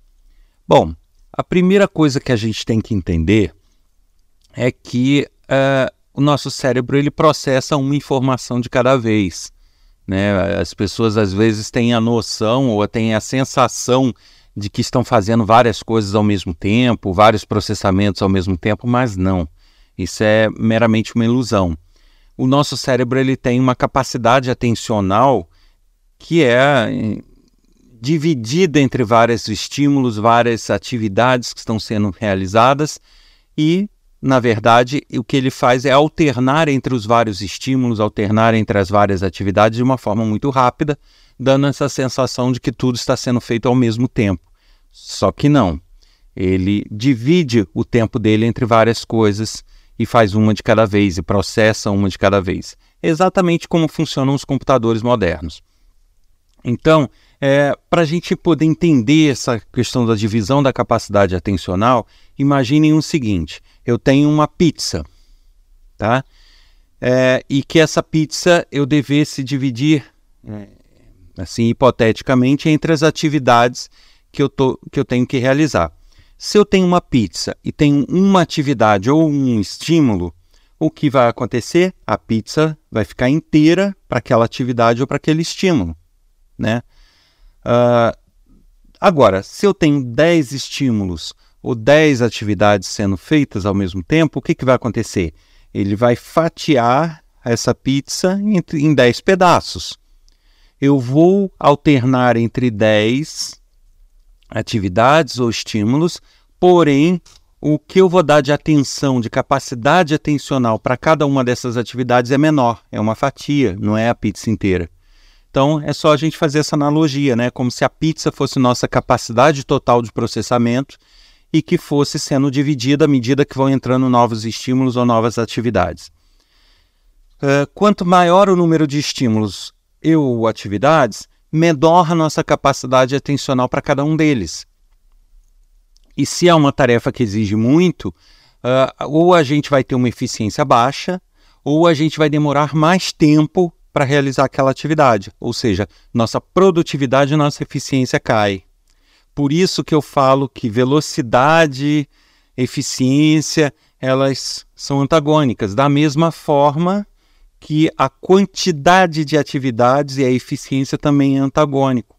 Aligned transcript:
Bom, 0.66 0.94
a 1.32 1.42
primeira 1.42 1.88
coisa 1.88 2.20
que 2.20 2.32
a 2.32 2.36
gente 2.36 2.64
tem 2.64 2.80
que 2.80 2.94
entender 2.94 3.54
é 4.52 4.70
que 4.70 5.28
uh, 5.44 5.92
o 6.14 6.20
nosso 6.20 6.50
cérebro 6.50 6.96
ele 6.96 7.10
processa 7.10 7.76
uma 7.76 7.94
informação 7.94 8.60
de 8.60 8.70
cada 8.70 8.96
vez. 8.96 9.52
Né? 10.10 10.56
As 10.60 10.74
pessoas 10.74 11.16
às 11.16 11.32
vezes 11.32 11.70
têm 11.70 11.94
a 11.94 12.00
noção 12.00 12.70
ou 12.70 12.88
têm 12.88 13.14
a 13.14 13.20
sensação 13.20 14.12
de 14.56 14.68
que 14.68 14.80
estão 14.80 15.04
fazendo 15.04 15.46
várias 15.46 15.84
coisas 15.84 16.16
ao 16.16 16.24
mesmo 16.24 16.52
tempo, 16.52 17.12
vários 17.12 17.44
processamentos 17.44 18.20
ao 18.20 18.28
mesmo 18.28 18.58
tempo, 18.58 18.88
mas 18.88 19.16
não. 19.16 19.48
Isso 19.96 20.24
é 20.24 20.48
meramente 20.58 21.14
uma 21.14 21.24
ilusão. 21.24 21.78
O 22.36 22.48
nosso 22.48 22.76
cérebro 22.76 23.20
ele 23.20 23.36
tem 23.36 23.60
uma 23.60 23.76
capacidade 23.76 24.50
atencional 24.50 25.48
que 26.18 26.42
é 26.42 26.58
eh, 26.90 27.22
dividida 28.00 28.80
entre 28.80 29.04
vários 29.04 29.46
estímulos, 29.46 30.16
várias 30.16 30.70
atividades 30.70 31.52
que 31.52 31.60
estão 31.60 31.78
sendo 31.78 32.10
realizadas 32.10 32.98
e, 33.56 33.88
na 34.20 34.38
verdade, 34.38 35.02
o 35.16 35.24
que 35.24 35.36
ele 35.36 35.50
faz 35.50 35.86
é 35.86 35.90
alternar 35.90 36.68
entre 36.68 36.94
os 36.94 37.06
vários 37.06 37.40
estímulos, 37.40 38.00
alternar 38.00 38.52
entre 38.52 38.78
as 38.78 38.90
várias 38.90 39.22
atividades 39.22 39.78
de 39.78 39.82
uma 39.82 39.96
forma 39.96 40.24
muito 40.26 40.50
rápida, 40.50 40.98
dando 41.38 41.66
essa 41.66 41.88
sensação 41.88 42.52
de 42.52 42.60
que 42.60 42.70
tudo 42.70 42.96
está 42.96 43.16
sendo 43.16 43.40
feito 43.40 43.66
ao 43.66 43.74
mesmo 43.74 44.06
tempo. 44.06 44.42
Só 44.92 45.32
que 45.32 45.48
não. 45.48 45.80
Ele 46.36 46.84
divide 46.90 47.66
o 47.72 47.82
tempo 47.82 48.18
dele 48.18 48.44
entre 48.44 48.66
várias 48.66 49.06
coisas 49.06 49.64
e 49.98 50.04
faz 50.04 50.34
uma 50.34 50.52
de 50.52 50.62
cada 50.62 50.84
vez 50.84 51.16
e 51.16 51.22
processa 51.22 51.90
uma 51.90 52.08
de 52.08 52.18
cada 52.18 52.42
vez. 52.42 52.76
Exatamente 53.02 53.66
como 53.66 53.88
funcionam 53.88 54.34
os 54.34 54.44
computadores 54.44 55.02
modernos. 55.02 55.62
Então, 56.62 57.08
é, 57.40 57.74
para 57.88 58.02
a 58.02 58.04
gente 58.04 58.36
poder 58.36 58.66
entender 58.66 59.30
essa 59.30 59.60
questão 59.72 60.04
da 60.04 60.14
divisão 60.14 60.62
da 60.62 60.74
capacidade 60.74 61.34
atencional, 61.34 62.06
imaginem 62.38 62.92
o 62.92 63.00
seguinte: 63.00 63.62
eu 63.90 63.98
tenho 63.98 64.28
uma 64.28 64.46
pizza, 64.46 65.04
tá? 65.96 66.24
É, 67.00 67.44
e 67.48 67.62
que 67.62 67.78
essa 67.78 68.02
pizza 68.02 68.66
eu 68.70 68.86
devesse 68.86 69.42
dividir 69.42 70.04
é, 70.46 70.68
assim 71.36 71.64
hipoteticamente, 71.64 72.68
entre 72.68 72.92
as 72.92 73.02
atividades 73.02 73.90
que 74.30 74.42
eu, 74.42 74.48
tô, 74.48 74.78
que 74.92 75.00
eu 75.00 75.04
tenho 75.04 75.26
que 75.26 75.38
realizar. 75.38 75.92
Se 76.38 76.56
eu 76.56 76.64
tenho 76.64 76.86
uma 76.86 77.00
pizza 77.00 77.56
e 77.64 77.72
tenho 77.72 78.06
uma 78.08 78.42
atividade 78.42 79.10
ou 79.10 79.28
um 79.28 79.60
estímulo, 79.60 80.34
o 80.78 80.90
que 80.90 81.10
vai 81.10 81.28
acontecer? 81.28 81.92
A 82.06 82.16
pizza 82.16 82.78
vai 82.90 83.04
ficar 83.04 83.28
inteira 83.28 83.94
para 84.08 84.18
aquela 84.18 84.44
atividade 84.44 85.00
ou 85.00 85.06
para 85.06 85.16
aquele 85.16 85.42
estímulo. 85.42 85.96
Né? 86.56 86.82
Uh, 87.64 88.16
agora, 88.98 89.42
se 89.42 89.66
eu 89.66 89.74
tenho 89.74 90.02
10 90.02 90.52
estímulos 90.52 91.34
ou 91.62 91.74
10 91.74 92.22
atividades 92.22 92.88
sendo 92.88 93.16
feitas 93.16 93.66
ao 93.66 93.74
mesmo 93.74 94.02
tempo, 94.02 94.38
o 94.38 94.42
que, 94.42 94.54
que 94.54 94.64
vai 94.64 94.74
acontecer? 94.74 95.32
Ele 95.72 95.94
vai 95.94 96.16
fatiar 96.16 97.22
essa 97.44 97.74
pizza 97.74 98.38
em, 98.42 98.62
em 98.74 98.94
10 98.94 99.20
pedaços 99.20 100.00
eu 100.80 100.98
vou 100.98 101.52
alternar 101.58 102.36
entre 102.36 102.70
10 102.70 103.60
atividades 104.48 105.38
ou 105.38 105.50
estímulos, 105.50 106.20
porém, 106.58 107.20
o 107.60 107.78
que 107.78 108.00
eu 108.00 108.08
vou 108.08 108.22
dar 108.22 108.40
de 108.40 108.50
atenção, 108.50 109.20
de 109.20 109.28
capacidade 109.28 110.14
atencional 110.14 110.78
para 110.78 110.96
cada 110.96 111.26
uma 111.26 111.44
dessas 111.44 111.76
atividades 111.76 112.30
é 112.30 112.38
menor, 112.38 112.82
é 112.90 112.98
uma 112.98 113.14
fatia, 113.14 113.76
não 113.78 113.96
é 113.96 114.08
a 114.08 114.14
pizza 114.14 114.48
inteira. 114.48 114.88
Então, 115.50 115.80
é 115.84 115.92
só 115.92 116.12
a 116.12 116.16
gente 116.16 116.38
fazer 116.38 116.60
essa 116.60 116.76
analogia, 116.76 117.36
né? 117.36 117.50
Como 117.50 117.70
se 117.70 117.84
a 117.84 117.90
pizza 117.90 118.32
fosse 118.32 118.58
nossa 118.58 118.88
capacidade 118.88 119.64
total 119.64 120.00
de 120.00 120.12
processamento 120.12 120.96
e 121.52 121.60
que 121.60 121.76
fosse 121.76 122.18
sendo 122.18 122.50
dividida 122.50 123.04
à 123.04 123.08
medida 123.08 123.44
que 123.44 123.56
vão 123.56 123.68
entrando 123.68 124.08
novos 124.08 124.44
estímulos 124.44 124.96
ou 124.96 125.04
novas 125.04 125.38
atividades. 125.38 126.10
Uh, 127.42 127.66
quanto 127.74 128.04
maior 128.04 128.48
o 128.48 128.56
número 128.56 128.86
de 128.86 128.98
estímulos 128.98 129.72
e 130.02 130.14
ou 130.14 130.46
atividades, 130.46 131.26
menor 131.50 132.12
a 132.12 132.14
nossa 132.14 132.44
capacidade 132.44 133.16
atencional 133.16 133.68
para 133.68 133.82
cada 133.82 134.04
um 134.04 134.16
deles. 134.16 134.66
E 136.16 136.24
se 136.24 136.48
é 136.48 136.54
uma 136.54 136.72
tarefa 136.72 137.10
que 137.10 137.22
exige 137.22 137.56
muito, 137.56 138.08
uh, 138.08 139.06
ou 139.06 139.34
a 139.34 139.42
gente 139.42 139.70
vai 139.70 139.82
ter 139.82 139.94
uma 139.94 140.08
eficiência 140.08 140.64
baixa, 140.64 141.20
ou 141.64 141.86
a 141.86 141.94
gente 141.94 142.18
vai 142.18 142.28
demorar 142.28 142.74
mais 142.74 143.12
tempo 143.12 143.72
para 143.92 144.04
realizar 144.04 144.44
aquela 144.44 144.70
atividade. 144.70 145.32
Ou 145.40 145.52
seja, 145.52 145.88
nossa 146.12 146.40
produtividade 146.40 147.34
e 147.34 147.36
nossa 147.36 147.62
eficiência 147.62 148.20
cai. 148.20 148.62
Por 149.40 149.54
isso 149.54 149.82
que 149.82 149.94
eu 149.94 150.02
falo 150.02 150.50
que 150.50 150.68
velocidade, 150.68 152.06
eficiência, 152.54 153.72
elas 153.98 154.66
são 154.74 155.00
antagônicas. 155.00 155.74
Da 155.74 155.88
mesma 155.88 156.30
forma 156.30 157.06
que 157.58 157.90
a 157.96 158.10
quantidade 158.10 159.24
de 159.24 159.38
atividades 159.38 160.18
e 160.18 160.24
a 160.26 160.30
eficiência 160.30 160.98
também 160.98 161.38
é 161.38 161.40
antagônico. 161.40 162.18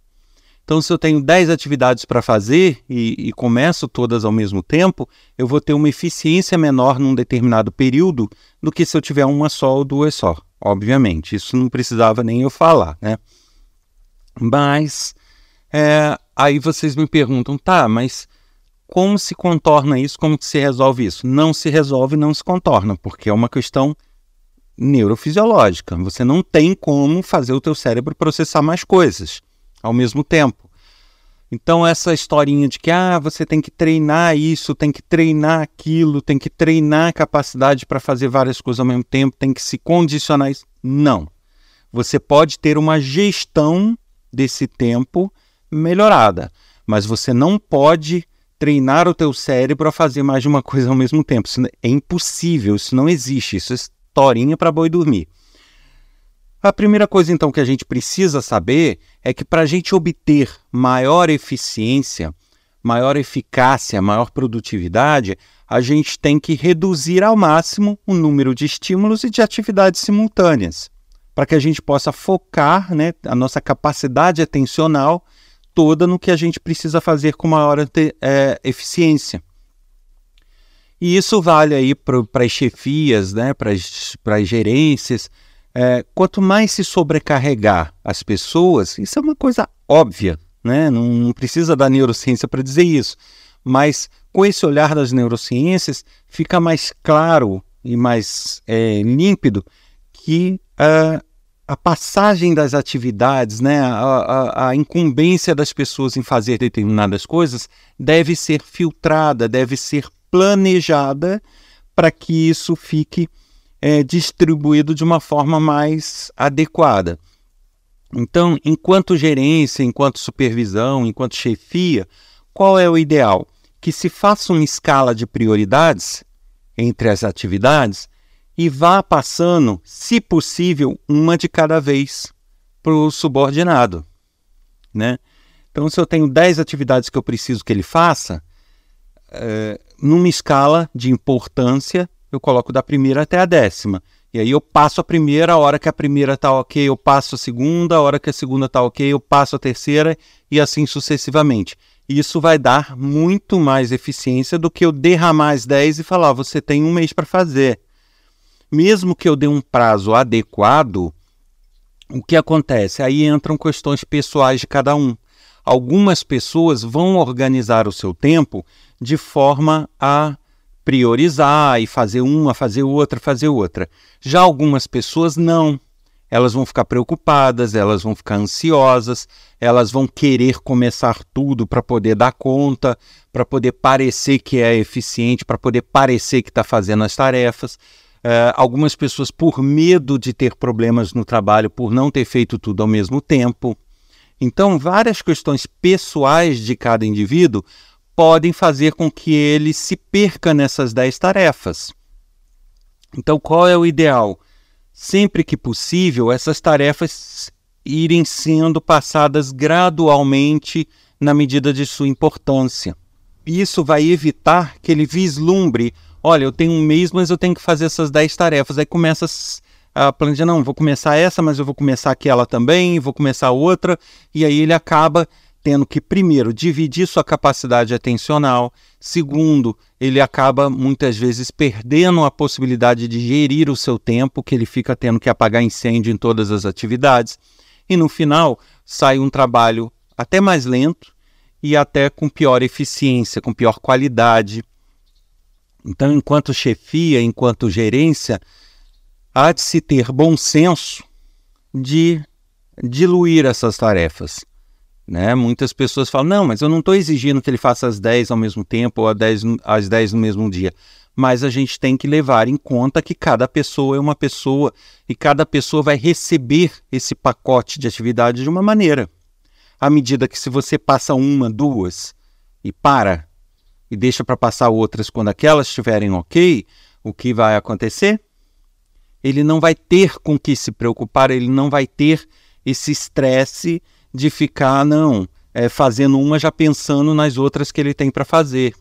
Então, 0.64 0.82
se 0.82 0.92
eu 0.92 0.98
tenho 0.98 1.22
10 1.22 1.52
atividades 1.52 2.06
para 2.06 2.24
fazer 2.24 2.80
e, 2.90 3.28
e, 3.28 3.32
começo 3.34 3.88
todas 3.88 4.26
ao 4.26 4.32
mesmo 4.32 4.64
tempo, 4.64 5.08
eu 5.38 5.46
vou 5.46 5.62
ter 5.62 5.74
uma 5.74 5.90
eficiência 5.90 6.58
menor 6.58 6.98
num 6.98 7.14
determinado 7.14 7.72
período 7.72 8.28
do 8.60 8.72
que 8.72 8.84
se 8.84 8.98
eu 8.98 9.02
tiver 9.02 9.28
uma 9.28 9.48
só 9.48 9.76
ou 9.76 9.86
duas 9.86 10.16
só. 10.16 10.36
Obviamente, 10.60 11.36
isso 11.36 11.56
não 11.56 11.70
precisava 11.70 12.24
nem 12.24 12.42
eu 12.42 12.50
falar, 12.50 12.98
né? 13.00 13.20
Mas 14.40 15.14
é, 15.72 16.18
aí 16.36 16.60
vocês 16.60 16.96
me 16.96 17.08
perguntam, 17.08 17.58
tá, 17.58 17.88
mas 17.88 18.28
como 18.88 19.18
se 19.18 19.34
contorna 19.34 20.00
isso? 20.00 20.20
Como 20.20 20.38
se 20.40 20.60
resolve 20.60 21.06
isso? 21.06 21.26
Não 21.26 21.54
se 21.54 21.70
resolve, 21.70 22.18
não 22.18 22.34
se 22.34 22.44
contorna, 22.44 22.98
porque 22.98 23.30
é 23.30 23.34
uma 23.34 23.48
questão 23.48 23.96
neurofisiológica. 24.78 25.96
Você 25.98 26.24
não 26.24 26.42
tem 26.44 26.76
como 26.76 27.22
fazer 27.22 27.54
o 27.54 27.62
teu 27.62 27.76
cérebro 27.76 28.16
processar 28.16 28.62
mais 28.62 28.84
coisas 28.84 29.42
ao 29.82 29.94
mesmo 29.94 30.24
tempo. 30.24 30.70
Então 31.52 31.86
essa 31.86 32.14
historinha 32.14 32.68
de 32.68 32.80
que 32.80 32.90
ah, 32.90 33.20
você 33.20 33.46
tem 33.46 33.60
que 33.60 33.70
treinar 33.70 34.38
isso, 34.38 34.74
tem 34.74 34.92
que 34.92 35.02
treinar 35.02 35.62
aquilo, 35.62 36.22
tem 36.22 36.40
que 36.40 36.50
treinar 36.50 37.10
a 37.10 37.14
capacidade 37.14 37.86
para 37.86 38.00
fazer 38.00 38.30
várias 38.30 38.62
coisas 38.62 38.80
ao 38.80 38.86
mesmo 38.86 39.04
tempo, 39.04 39.36
tem 39.38 39.54
que 39.54 39.62
se 39.62 39.78
condicionar 39.78 40.50
isso. 40.50 40.66
Não. 40.82 41.28
Você 41.92 42.20
pode 42.20 42.58
ter 42.58 42.78
uma 42.78 43.02
gestão 43.02 43.98
desse 44.32 44.66
tempo 44.66 45.32
melhorada, 45.72 46.52
mas 46.86 47.06
você 47.06 47.34
não 47.34 47.58
pode 47.58 48.28
treinar 48.60 49.08
o 49.08 49.14
teu 49.14 49.34
cérebro 49.34 49.90
a 49.90 49.92
fazer 49.92 50.22
mais 50.22 50.44
de 50.44 50.48
uma 50.48 50.62
coisa 50.62 50.90
ao 50.90 50.96
mesmo 50.96 51.24
tempo. 51.24 51.48
Isso 51.48 51.62
é 51.82 51.88
impossível, 51.88 52.76
isso 52.76 52.96
não 52.96 53.10
existe, 53.10 53.56
isso 53.56 53.74
é 53.74 53.76
historinha 53.76 54.56
para 54.56 54.72
boi 54.72 54.90
dormir. 54.90 55.28
A 56.62 56.72
primeira 56.72 57.08
coisa, 57.08 57.34
então, 57.34 57.52
que 57.52 57.60
a 57.60 57.66
gente 57.66 57.84
precisa 57.84 58.40
saber 58.40 59.00
é 59.24 59.34
que 59.34 59.44
para 59.44 59.62
a 59.62 59.66
gente 59.66 59.96
obter 59.96 60.48
maior 60.72 61.28
eficiência, 61.28 62.32
maior 62.84 63.18
eficácia, 63.18 64.00
maior 64.00 64.30
produtividade, 64.30 65.36
a 65.68 65.82
gente 65.82 66.20
tem 66.20 66.40
que 66.40 66.54
reduzir 66.54 67.24
ao 67.24 67.36
máximo 67.36 67.98
o 68.06 68.14
número 68.14 68.54
de 68.54 68.66
estímulos 68.66 69.24
e 69.24 69.30
de 69.32 69.42
atividades 69.42 70.02
simultâneas, 70.02 70.92
para 71.34 71.48
que 71.48 71.56
a 71.56 71.60
gente 71.60 71.82
possa 71.82 72.12
focar 72.12 72.94
né, 72.94 73.14
a 73.26 73.34
nossa 73.34 73.60
capacidade 73.60 74.40
atencional 74.40 75.26
toda 75.74 76.06
no 76.06 76.20
que 76.20 76.32
a 76.32 76.36
gente 76.36 76.60
precisa 76.60 77.02
fazer 77.02 77.36
com 77.36 77.48
maior 77.48 77.80
é, 78.22 78.60
eficiência. 78.64 79.42
E 81.00 81.18
isso 81.18 81.42
vale 81.42 81.74
aí 81.74 81.96
para 81.96 82.46
as 82.46 82.52
chefias, 82.52 83.34
né, 83.34 83.54
para 83.54 83.72
as 83.72 84.48
gerências, 84.48 85.30
é, 85.74 86.06
quanto 86.14 86.42
mais 86.42 86.72
se 86.72 86.84
sobrecarregar 86.84 87.94
as 88.04 88.22
pessoas, 88.22 88.98
isso 88.98 89.18
é 89.18 89.22
uma 89.22 89.36
coisa 89.36 89.68
óbvia, 89.88 90.38
né? 90.64 90.90
não, 90.90 91.08
não 91.08 91.32
precisa 91.32 91.76
da 91.76 91.90
neurociência 91.90 92.48
para 92.48 92.62
dizer 92.62 92.84
isso, 92.84 93.16
mas 93.64 94.10
com 94.32 94.46
esse 94.46 94.66
olhar 94.66 94.94
das 94.94 95.12
neurociências 95.12 96.04
fica 96.28 96.60
mais 96.60 96.94
claro 97.02 97.64
e 97.84 97.96
mais 97.96 98.62
é, 98.68 99.02
límpido 99.02 99.66
que 100.14 100.60
uh, 100.80 101.24
a 101.72 101.78
passagem 101.78 102.54
das 102.54 102.74
atividades, 102.74 103.62
né, 103.62 103.80
a, 103.80 103.94
a, 103.94 104.68
a, 104.68 104.76
incumbência 104.76 105.56
das 105.56 105.72
pessoas 105.72 106.18
em 106.18 106.22
fazer 106.22 106.58
determinadas 106.58 107.26
coisas 107.26 107.70
deve 107.98 108.36
ser 108.36 108.62
filtrada, 108.62 109.48
deve 109.48 109.78
ser 109.78 110.06
planejada 110.30 111.42
para 111.96 112.12
que 112.12 112.50
isso 112.50 112.76
fique 112.76 113.26
é, 113.82 114.04
distribuído 114.04 114.94
de 114.94 115.02
uma 115.02 115.22
forma 115.22 115.62
mais 115.62 116.30
adequada. 116.36 117.18
Então, 118.14 118.58
enquanto 118.66 119.16
gerência, 119.16 119.82
enquanto 119.82 120.20
supervisão, 120.20 121.06
enquanto 121.06 121.38
chefia, 121.38 122.06
qual 122.54 122.78
é 122.78 122.90
o 122.90 122.98
ideal? 122.98 123.48
Que 123.80 123.94
se 123.94 124.10
faça 124.10 124.52
uma 124.52 124.62
escala 124.62 125.16
de 125.16 125.26
prioridades 125.26 126.22
entre 126.78 127.08
as 127.08 127.24
atividades 127.24 128.10
e 128.58 128.70
vá 128.70 129.02
passando, 129.02 129.80
se 129.84 130.20
possível, 130.20 131.00
uma 131.08 131.38
de 131.38 131.48
cada 131.48 131.80
vez 131.80 132.32
para 132.84 132.94
o 132.94 133.10
subordinado. 133.12 134.06
Né? 134.94 135.18
Então, 135.72 135.90
se 135.90 136.00
eu 136.00 136.06
tenho 136.06 136.28
10 136.28 136.60
atividades 136.60 137.10
que 137.10 137.18
eu 137.18 137.24
preciso 137.24 137.64
que 137.64 137.72
ele 137.72 137.84
faça, 137.84 138.44
é, 139.32 139.80
numa 140.02 140.28
escala 140.28 140.90
de 140.94 141.10
importância, 141.10 142.10
eu 142.32 142.40
coloco 142.40 142.74
da 142.74 142.84
primeira 142.84 143.22
até 143.22 143.40
a 143.40 143.46
décima. 143.46 144.04
E 144.34 144.40
aí 144.40 144.50
eu 144.50 144.62
passo 144.62 145.02
a 145.02 145.04
primeira, 145.04 145.54
a 145.54 145.58
hora 145.58 145.78
que 145.78 145.90
a 145.90 145.94
primeira 145.94 146.34
está 146.34 146.52
ok, 146.54 146.84
eu 146.84 146.96
passo 146.96 147.36
a 147.36 147.38
segunda, 147.38 147.98
a 147.98 148.02
hora 148.02 148.20
que 148.20 148.30
a 148.30 148.34
segunda 148.34 148.66
está 148.66 148.82
ok, 148.82 149.06
eu 149.06 149.20
passo 149.20 149.56
a 149.56 149.60
terceira 149.60 150.18
e 150.50 150.60
assim 150.60 150.86
sucessivamente. 150.86 151.76
Isso 152.08 152.40
vai 152.40 152.58
dar 152.58 152.96
muito 152.96 153.60
mais 153.60 153.92
eficiência 153.92 154.58
do 154.58 154.72
que 154.72 154.86
eu 154.86 154.92
derramar 154.92 155.52
as 155.52 155.66
10 155.66 156.00
e 156.00 156.04
falar, 156.04 156.34
você 156.34 156.62
tem 156.62 156.84
um 156.84 156.94
mês 156.94 157.12
para 157.14 157.26
fazer. 157.26 157.80
Mesmo 158.72 159.16
que 159.16 159.28
eu 159.28 159.36
dê 159.36 159.48
um 159.48 159.60
prazo 159.60 160.14
adequado, 160.14 161.14
o 162.10 162.24
que 162.24 162.36
acontece? 162.36 163.04
Aí 163.04 163.26
entram 163.26 163.58
questões 163.58 164.04
pessoais 164.04 164.62
de 164.62 164.68
cada 164.68 164.96
um. 164.96 165.16
Algumas 165.64 166.24
pessoas 166.24 166.82
vão 166.82 167.18
organizar 167.18 167.88
o 167.88 167.92
seu 167.92 168.14
tempo 168.14 168.66
de 169.00 169.18
forma 169.18 169.90
a 170.00 170.38
priorizar 170.84 171.82
e 171.82 171.86
fazer 171.86 172.22
uma, 172.22 172.54
fazer 172.54 172.84
outra, 172.84 173.20
fazer 173.20 173.50
outra. 173.50 173.90
Já 174.20 174.42
algumas 174.42 174.88
pessoas 174.88 175.38
não. 175.38 175.80
Elas 176.30 176.54
vão 176.54 176.66
ficar 176.66 176.86
preocupadas, 176.86 177.76
elas 177.76 178.04
vão 178.04 178.16
ficar 178.16 178.36
ansiosas, 178.36 179.28
elas 179.60 179.92
vão 179.92 180.08
querer 180.08 180.60
começar 180.62 181.22
tudo 181.34 181.68
para 181.68 181.84
poder 181.84 182.16
dar 182.16 182.32
conta, 182.32 182.98
para 183.34 183.46
poder 183.46 183.74
parecer 183.74 184.40
que 184.40 184.58
é 184.58 184.74
eficiente, 184.76 185.44
para 185.44 185.58
poder 185.58 185.82
parecer 185.82 186.42
que 186.42 186.50
está 186.50 186.64
fazendo 186.64 187.04
as 187.04 187.14
tarefas. 187.18 187.78
Uh, 188.24 188.54
algumas 188.56 188.96
pessoas, 188.96 189.32
por 189.32 189.64
medo 189.64 190.20
de 190.20 190.32
ter 190.32 190.56
problemas 190.56 191.14
no 191.14 191.26
trabalho, 191.26 191.70
por 191.70 191.92
não 191.92 192.12
ter 192.12 192.26
feito 192.26 192.60
tudo 192.60 192.84
ao 192.84 192.88
mesmo 192.88 193.20
tempo. 193.20 193.76
Então, 194.40 194.78
várias 194.78 195.22
questões 195.22 195.66
pessoais 195.66 196.60
de 196.60 196.76
cada 196.76 197.06
indivíduo 197.06 197.64
podem 198.16 198.54
fazer 198.54 198.94
com 198.94 199.10
que 199.10 199.34
ele 199.34 199.74
se 199.74 199.96
perca 199.96 200.54
nessas 200.54 200.94
dez 200.94 201.18
tarefas. 201.18 201.92
Então, 203.18 203.40
qual 203.40 203.68
é 203.68 203.76
o 203.76 203.86
ideal? 203.86 204.40
Sempre 204.94 205.44
que 205.44 205.58
possível, 205.58 206.32
essas 206.32 206.62
tarefas 206.62 207.52
irem 207.84 208.24
sendo 208.24 208.80
passadas 208.80 209.52
gradualmente 209.52 210.88
na 211.20 211.34
medida 211.34 211.74
de 211.74 211.86
sua 211.86 212.08
importância. 212.08 212.96
Isso 213.46 213.84
vai 213.84 214.10
evitar 214.10 214.76
que 214.82 214.92
ele 214.92 215.06
vislumbre: 215.06 215.94
olha, 216.24 216.44
eu 216.44 216.52
tenho 216.52 216.72
um 216.72 216.82
mês, 216.82 217.12
mas 217.12 217.30
eu 217.30 217.38
tenho 217.38 217.56
que 217.56 217.62
fazer 217.62 217.86
essas 217.86 218.12
dez 218.12 218.36
tarefas. 218.36 218.78
Aí 218.78 218.86
começa 218.86 219.26
a 219.94 220.12
planejar: 220.12 220.46
não, 220.46 220.64
vou 220.64 220.74
começar 220.74 221.16
essa, 221.16 221.42
mas 221.42 221.60
eu 221.60 221.66
vou 221.66 221.76
começar 221.76 222.12
aquela 222.12 222.46
também, 222.46 223.00
vou 223.00 223.14
começar 223.14 223.52
outra, 223.52 223.98
e 224.34 224.46
aí 224.46 224.60
ele 224.60 224.74
acaba 224.74 225.28
tendo 225.64 225.86
que, 225.86 226.02
primeiro, 226.02 226.52
dividir 226.54 227.08
sua 227.08 227.24
capacidade 227.24 227.94
atencional, 227.94 228.74
segundo, 229.00 229.78
ele 230.00 230.20
acaba 230.20 230.70
muitas 230.70 231.16
vezes 231.16 231.52
perdendo 231.52 232.24
a 232.24 232.32
possibilidade 232.32 233.08
de 233.08 233.20
gerir 233.20 233.70
o 233.70 233.76
seu 233.76 234.00
tempo, 234.00 234.42
que 234.42 234.56
ele 234.56 234.66
fica 234.66 234.96
tendo 234.96 235.20
que 235.20 235.30
apagar 235.30 235.62
incêndio 235.62 236.12
em 236.12 236.18
todas 236.18 236.50
as 236.50 236.66
atividades, 236.66 237.38
e 237.88 237.96
no 237.96 238.10
final 238.10 238.60
sai 238.84 239.20
um 239.20 239.30
trabalho 239.30 239.92
até 240.18 240.42
mais 240.42 240.66
lento 240.66 241.14
e 241.62 241.76
até 241.76 242.10
com 242.10 242.28
pior 242.28 242.64
eficiência, 242.64 243.42
com 243.42 243.54
pior 243.54 243.80
qualidade. 243.80 244.64
Então, 245.86 246.12
enquanto 246.12 246.54
chefia, 246.54 247.22
enquanto 247.22 247.70
gerência, 247.70 248.40
há 249.34 249.52
de 249.52 249.62
se 249.62 249.82
ter 249.82 250.12
bom 250.12 250.38
senso 250.38 251.04
de 251.74 252.22
diluir 252.84 253.46
essas 253.46 253.78
tarefas 253.78 254.42
né? 255.12 255.36
Muitas 255.36 255.74
pessoas 255.74 256.10
falam, 256.10 256.28
não, 256.28 256.48
mas 256.48 256.62
eu 256.62 256.70
não 256.70 256.80
estou 256.80 256.96
exigindo 256.96 257.42
que 257.42 257.50
ele 257.50 257.58
faça 257.58 257.86
as 257.86 258.00
10 258.00 258.32
ao 258.32 258.38
mesmo 258.38 258.64
tempo 258.64 259.02
ou 259.02 259.10
as 259.10 259.18
10, 259.18 259.42
as 259.62 259.90
10 259.90 260.14
no 260.14 260.20
mesmo 260.20 260.50
dia. 260.50 260.74
Mas 261.14 261.44
a 261.44 261.50
gente 261.50 261.78
tem 261.78 261.98
que 261.98 262.08
levar 262.08 262.48
em 262.48 262.56
conta 262.56 263.02
que 263.02 263.14
cada 263.14 263.46
pessoa 263.46 263.98
é 263.98 264.00
uma 264.00 264.16
pessoa 264.16 264.74
e 265.10 265.14
cada 265.14 265.46
pessoa 265.46 265.84
vai 265.84 265.98
receber 265.98 266.72
esse 266.90 267.14
pacote 267.14 267.78
de 267.78 267.90
atividade 267.90 268.42
de 268.42 268.48
uma 268.48 268.62
maneira. 268.62 269.10
À 269.78 269.90
medida 269.90 270.30
que 270.30 270.40
se 270.40 270.50
você 270.50 270.78
passa 270.78 271.14
uma, 271.14 271.50
duas 271.50 272.16
e 272.64 272.72
para 272.72 273.28
e 273.92 273.98
deixa 273.98 274.24
para 274.24 274.38
passar 274.38 274.70
outras 274.70 275.10
quando 275.10 275.28
aquelas 275.28 275.68
estiverem 275.68 276.10
ok, 276.12 276.66
o 277.04 277.14
que 277.14 277.34
vai 277.34 277.58
acontecer? 277.58 278.22
Ele 279.22 279.44
não 279.44 279.60
vai 279.60 279.76
ter 279.76 280.18
com 280.20 280.40
que 280.40 280.56
se 280.56 280.72
preocupar, 280.72 281.30
ele 281.30 281.50
não 281.50 281.70
vai 281.70 281.86
ter 281.86 282.26
esse 282.66 282.92
estresse 282.92 283.84
de 284.14 284.30
ficar, 284.30 284.86
não, 284.86 285.28
é, 285.54 285.68
fazendo 285.68 286.18
uma 286.18 286.40
já 286.40 286.52
pensando 286.52 287.14
nas 287.14 287.38
outras 287.38 287.72
que 287.72 287.82
ele 287.82 287.94
tem 287.94 288.10
para 288.10 288.24
fazer. 288.24 288.74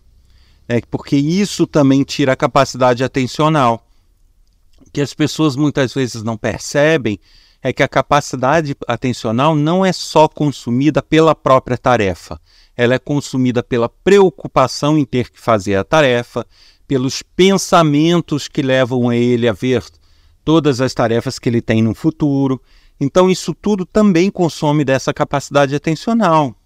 É, 0.69 0.81
porque 0.89 1.17
isso 1.17 1.67
também 1.67 2.05
tira 2.05 2.33
a 2.33 2.37
capacidade 2.37 3.03
atencional, 3.03 3.85
que 4.93 5.01
as 5.01 5.13
pessoas 5.13 5.57
muitas 5.57 5.93
vezes 5.93 6.23
não 6.23 6.37
percebem 6.37 7.19
é 7.63 7.73
que 7.73 7.83
a 7.83 7.89
capacidade 7.89 8.75
atencional 8.89 9.55
não 9.55 9.85
é 9.85 9.93
só 9.93 10.27
consumida 10.27 11.03
pela 11.03 11.35
própria 11.35 11.77
tarefa, 11.77 12.41
ela 12.81 12.95
é 12.95 12.99
consumida 12.99 13.63
pela 13.63 13.91
preocupação 13.91 14.97
em 14.97 15.05
ter 15.05 15.29
que 15.29 15.39
fazer 15.39 15.75
a 15.75 15.85
tarefa, 15.85 16.47
pelos 16.89 17.21
pensamentos 17.21 18.49
que 18.49 18.63
levam 18.63 19.13
ele 19.13 19.47
a 19.47 19.53
ver 19.53 19.85
todas 20.43 20.81
as 20.81 20.95
tarefas 20.95 21.39
que 21.39 21.47
ele 21.51 21.61
tem 21.61 21.83
no 21.83 21.95
futuro. 21.95 22.59
Então, 22.99 23.31
isso 23.31 23.53
tudo 23.53 23.85
também 23.85 24.31
consome 24.31 24.83
dessa 24.83 25.13
capacidade 25.13 25.75
atencional. 25.75 26.57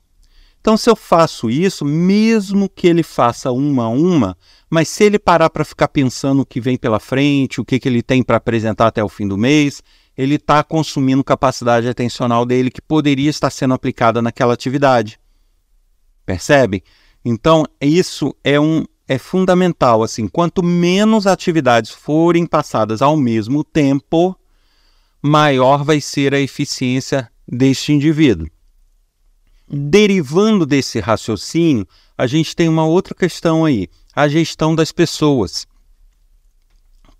Então, 0.60 0.76
se 0.76 0.88
eu 0.88 0.94
faço 0.94 1.50
isso, 1.50 1.84
mesmo 1.84 2.68
que 2.68 2.86
ele 2.86 3.02
faça 3.02 3.50
uma 3.50 3.86
a 3.86 3.88
uma, 3.88 4.36
mas 4.70 4.88
se 4.88 5.02
ele 5.02 5.18
parar 5.18 5.50
para 5.50 5.64
ficar 5.64 5.88
pensando 5.88 6.42
o 6.42 6.46
que 6.46 6.60
vem 6.60 6.76
pela 6.76 7.00
frente, 7.00 7.60
o 7.60 7.64
que, 7.64 7.80
que 7.80 7.88
ele 7.88 8.04
tem 8.04 8.22
para 8.22 8.36
apresentar 8.36 8.86
até 8.86 9.02
o 9.02 9.08
fim 9.08 9.26
do 9.26 9.36
mês, 9.36 9.82
ele 10.16 10.36
está 10.36 10.62
consumindo 10.62 11.24
capacidade 11.24 11.88
atencional 11.88 12.46
dele 12.46 12.70
que 12.70 12.80
poderia 12.80 13.28
estar 13.28 13.50
sendo 13.50 13.74
aplicada 13.74 14.22
naquela 14.22 14.54
atividade. 14.54 15.18
Percebe? 16.24 16.82
Então, 17.24 17.64
isso 17.80 18.34
é 18.42 18.58
um 18.58 18.84
é 19.06 19.18
fundamental 19.18 20.02
assim, 20.02 20.26
quanto 20.26 20.62
menos 20.62 21.26
atividades 21.26 21.90
forem 21.90 22.46
passadas 22.46 23.02
ao 23.02 23.16
mesmo 23.16 23.62
tempo, 23.62 24.34
maior 25.22 25.84
vai 25.84 26.00
ser 26.00 26.34
a 26.34 26.40
eficiência 26.40 27.30
deste 27.46 27.92
indivíduo. 27.92 28.48
Derivando 29.68 30.66
desse 30.66 31.00
raciocínio, 31.00 31.86
a 32.16 32.26
gente 32.26 32.54
tem 32.54 32.68
uma 32.68 32.86
outra 32.86 33.14
questão 33.14 33.64
aí, 33.64 33.88
a 34.14 34.28
gestão 34.28 34.74
das 34.74 34.92
pessoas. 34.92 35.66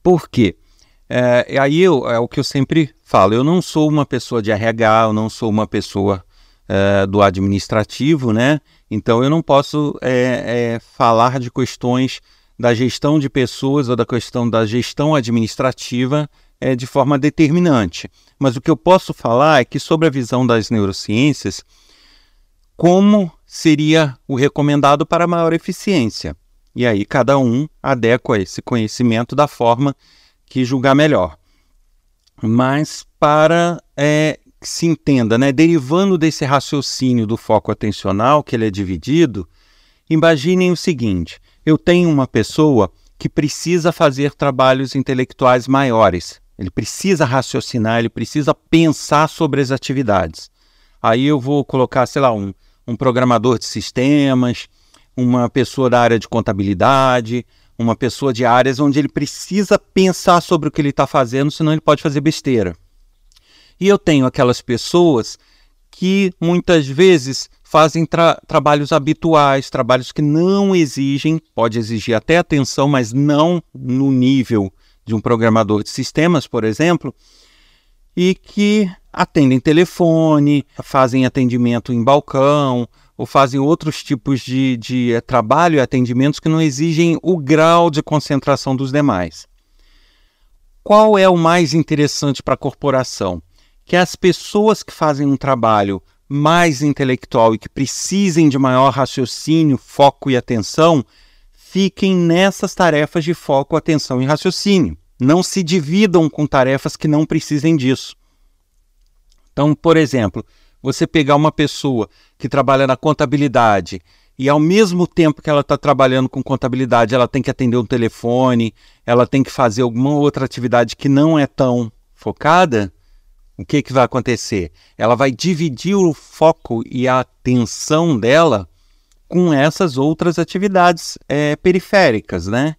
Por 0.02 0.28
quê? 0.28 0.56
É, 1.08 1.58
aí 1.58 1.80
eu, 1.80 2.08
é 2.08 2.18
o 2.18 2.28
que 2.28 2.40
eu 2.40 2.44
sempre 2.44 2.94
falo, 3.02 3.34
eu 3.34 3.44
não 3.44 3.60
sou 3.60 3.88
uma 3.88 4.06
pessoa 4.06 4.40
de 4.40 4.50
RH, 4.50 5.04
eu 5.04 5.12
não 5.12 5.28
sou 5.28 5.50
uma 5.50 5.66
pessoa 5.66 6.24
é, 6.68 7.06
do 7.06 7.22
administrativo, 7.22 8.32
né? 8.32 8.60
Então 8.94 9.24
eu 9.24 9.28
não 9.28 9.42
posso 9.42 9.98
é, 10.00 10.74
é, 10.76 10.78
falar 10.78 11.40
de 11.40 11.50
questões 11.50 12.20
da 12.56 12.72
gestão 12.72 13.18
de 13.18 13.28
pessoas 13.28 13.88
ou 13.88 13.96
da 13.96 14.06
questão 14.06 14.48
da 14.48 14.64
gestão 14.64 15.16
administrativa 15.16 16.30
é, 16.60 16.76
de 16.76 16.86
forma 16.86 17.18
determinante. 17.18 18.08
Mas 18.38 18.54
o 18.54 18.60
que 18.60 18.70
eu 18.70 18.76
posso 18.76 19.12
falar 19.12 19.60
é 19.60 19.64
que, 19.64 19.80
sobre 19.80 20.06
a 20.06 20.10
visão 20.10 20.46
das 20.46 20.70
neurociências, 20.70 21.64
como 22.76 23.32
seria 23.44 24.16
o 24.28 24.36
recomendado 24.36 25.04
para 25.04 25.26
maior 25.26 25.52
eficiência. 25.52 26.36
E 26.72 26.86
aí 26.86 27.04
cada 27.04 27.36
um 27.36 27.66
adequa 27.82 28.38
esse 28.38 28.62
conhecimento 28.62 29.34
da 29.34 29.48
forma 29.48 29.94
que 30.46 30.64
julgar 30.64 30.94
melhor. 30.94 31.36
Mas 32.40 33.04
para 33.18 33.82
é, 33.96 34.38
que 34.64 34.68
se 34.70 34.86
entenda, 34.86 35.36
né, 35.36 35.52
derivando 35.52 36.16
desse 36.16 36.42
raciocínio 36.42 37.26
do 37.26 37.36
foco 37.36 37.70
atencional, 37.70 38.42
que 38.42 38.56
ele 38.56 38.66
é 38.66 38.70
dividido, 38.70 39.46
imaginem 40.08 40.72
o 40.72 40.76
seguinte: 40.76 41.38
eu 41.66 41.76
tenho 41.76 42.08
uma 42.08 42.26
pessoa 42.26 42.90
que 43.18 43.28
precisa 43.28 43.92
fazer 43.92 44.32
trabalhos 44.32 44.94
intelectuais 44.94 45.68
maiores. 45.68 46.40
Ele 46.58 46.70
precisa 46.70 47.26
raciocinar, 47.26 47.98
ele 47.98 48.08
precisa 48.08 48.54
pensar 48.54 49.28
sobre 49.28 49.60
as 49.60 49.70
atividades. 49.70 50.50
Aí 51.02 51.26
eu 51.26 51.38
vou 51.38 51.62
colocar, 51.62 52.06
sei 52.06 52.22
lá, 52.22 52.32
um, 52.32 52.54
um 52.86 52.96
programador 52.96 53.58
de 53.58 53.66
sistemas, 53.66 54.66
uma 55.14 55.50
pessoa 55.50 55.90
da 55.90 56.00
área 56.00 56.18
de 56.18 56.26
contabilidade, 56.26 57.44
uma 57.78 57.94
pessoa 57.94 58.32
de 58.32 58.46
áreas 58.46 58.80
onde 58.80 58.98
ele 58.98 59.08
precisa 59.08 59.78
pensar 59.78 60.40
sobre 60.40 60.70
o 60.70 60.72
que 60.72 60.80
ele 60.80 60.88
está 60.88 61.06
fazendo, 61.06 61.50
senão 61.50 61.72
ele 61.72 61.82
pode 61.82 62.02
fazer 62.02 62.22
besteira. 62.22 62.74
E 63.80 63.88
eu 63.88 63.98
tenho 63.98 64.26
aquelas 64.26 64.60
pessoas 64.60 65.38
que 65.90 66.32
muitas 66.40 66.86
vezes 66.86 67.48
fazem 67.62 68.04
tra 68.04 68.40
trabalhos 68.46 68.92
habituais, 68.92 69.70
trabalhos 69.70 70.12
que 70.12 70.22
não 70.22 70.74
exigem, 70.74 71.40
pode 71.54 71.78
exigir 71.78 72.14
até 72.14 72.38
atenção, 72.38 72.88
mas 72.88 73.12
não 73.12 73.62
no 73.74 74.10
nível 74.10 74.72
de 75.04 75.14
um 75.14 75.20
programador 75.20 75.82
de 75.82 75.90
sistemas, 75.90 76.46
por 76.46 76.64
exemplo, 76.64 77.14
e 78.16 78.34
que 78.34 78.90
atendem 79.12 79.60
telefone, 79.60 80.64
fazem 80.82 81.26
atendimento 81.26 81.92
em 81.92 82.02
balcão, 82.02 82.88
ou 83.16 83.26
fazem 83.26 83.60
outros 83.60 84.02
tipos 84.02 84.40
de, 84.40 84.76
de 84.76 85.12
é, 85.12 85.20
trabalho 85.20 85.76
e 85.76 85.80
atendimentos 85.80 86.40
que 86.40 86.48
não 86.48 86.60
exigem 86.60 87.18
o 87.22 87.36
grau 87.36 87.90
de 87.90 88.02
concentração 88.02 88.74
dos 88.74 88.90
demais. 88.90 89.46
Qual 90.82 91.16
é 91.16 91.28
o 91.28 91.36
mais 91.36 91.72
interessante 91.72 92.42
para 92.42 92.54
a 92.54 92.58
corporação? 92.58 93.42
Que 93.84 93.96
as 93.96 94.16
pessoas 94.16 94.82
que 94.82 94.92
fazem 94.92 95.26
um 95.26 95.36
trabalho 95.36 96.02
mais 96.28 96.82
intelectual 96.82 97.54
e 97.54 97.58
que 97.58 97.68
precisem 97.68 98.48
de 98.48 98.58
maior 98.58 98.90
raciocínio, 98.90 99.76
foco 99.76 100.30
e 100.30 100.36
atenção, 100.36 101.04
fiquem 101.52 102.16
nessas 102.16 102.74
tarefas 102.74 103.24
de 103.24 103.34
foco, 103.34 103.76
atenção 103.76 104.22
e 104.22 104.24
raciocínio. 104.24 104.96
Não 105.20 105.42
se 105.42 105.62
dividam 105.62 106.28
com 106.30 106.46
tarefas 106.46 106.96
que 106.96 107.06
não 107.06 107.26
precisem 107.26 107.76
disso. 107.76 108.16
Então, 109.52 109.74
por 109.74 109.96
exemplo, 109.96 110.44
você 110.82 111.06
pegar 111.06 111.36
uma 111.36 111.52
pessoa 111.52 112.08
que 112.36 112.48
trabalha 112.48 112.86
na 112.86 112.96
contabilidade 112.96 114.00
e 114.38 114.48
ao 114.48 114.58
mesmo 114.58 115.06
tempo 115.06 115.40
que 115.40 115.48
ela 115.48 115.60
está 115.60 115.78
trabalhando 115.78 116.28
com 116.28 116.42
contabilidade, 116.42 117.14
ela 117.14 117.26
tem 117.26 117.40
que 117.40 117.50
atender 117.50 117.76
um 117.76 117.86
telefone, 117.86 118.74
ela 119.06 119.26
tem 119.26 119.42
que 119.42 119.50
fazer 119.50 119.82
alguma 119.82 120.10
outra 120.10 120.44
atividade 120.44 120.96
que 120.96 121.08
não 121.08 121.38
é 121.38 121.46
tão 121.46 121.90
focada, 122.12 122.92
o 123.56 123.64
que, 123.64 123.82
que 123.82 123.92
vai 123.92 124.04
acontecer? 124.04 124.72
Ela 124.98 125.14
vai 125.14 125.30
dividir 125.30 125.94
o 125.94 126.12
foco 126.12 126.82
e 126.90 127.06
a 127.06 127.20
atenção 127.20 128.18
dela 128.18 128.68
com 129.28 129.52
essas 129.52 129.96
outras 129.96 130.38
atividades 130.38 131.18
é, 131.28 131.56
periféricas, 131.56 132.46
né? 132.46 132.76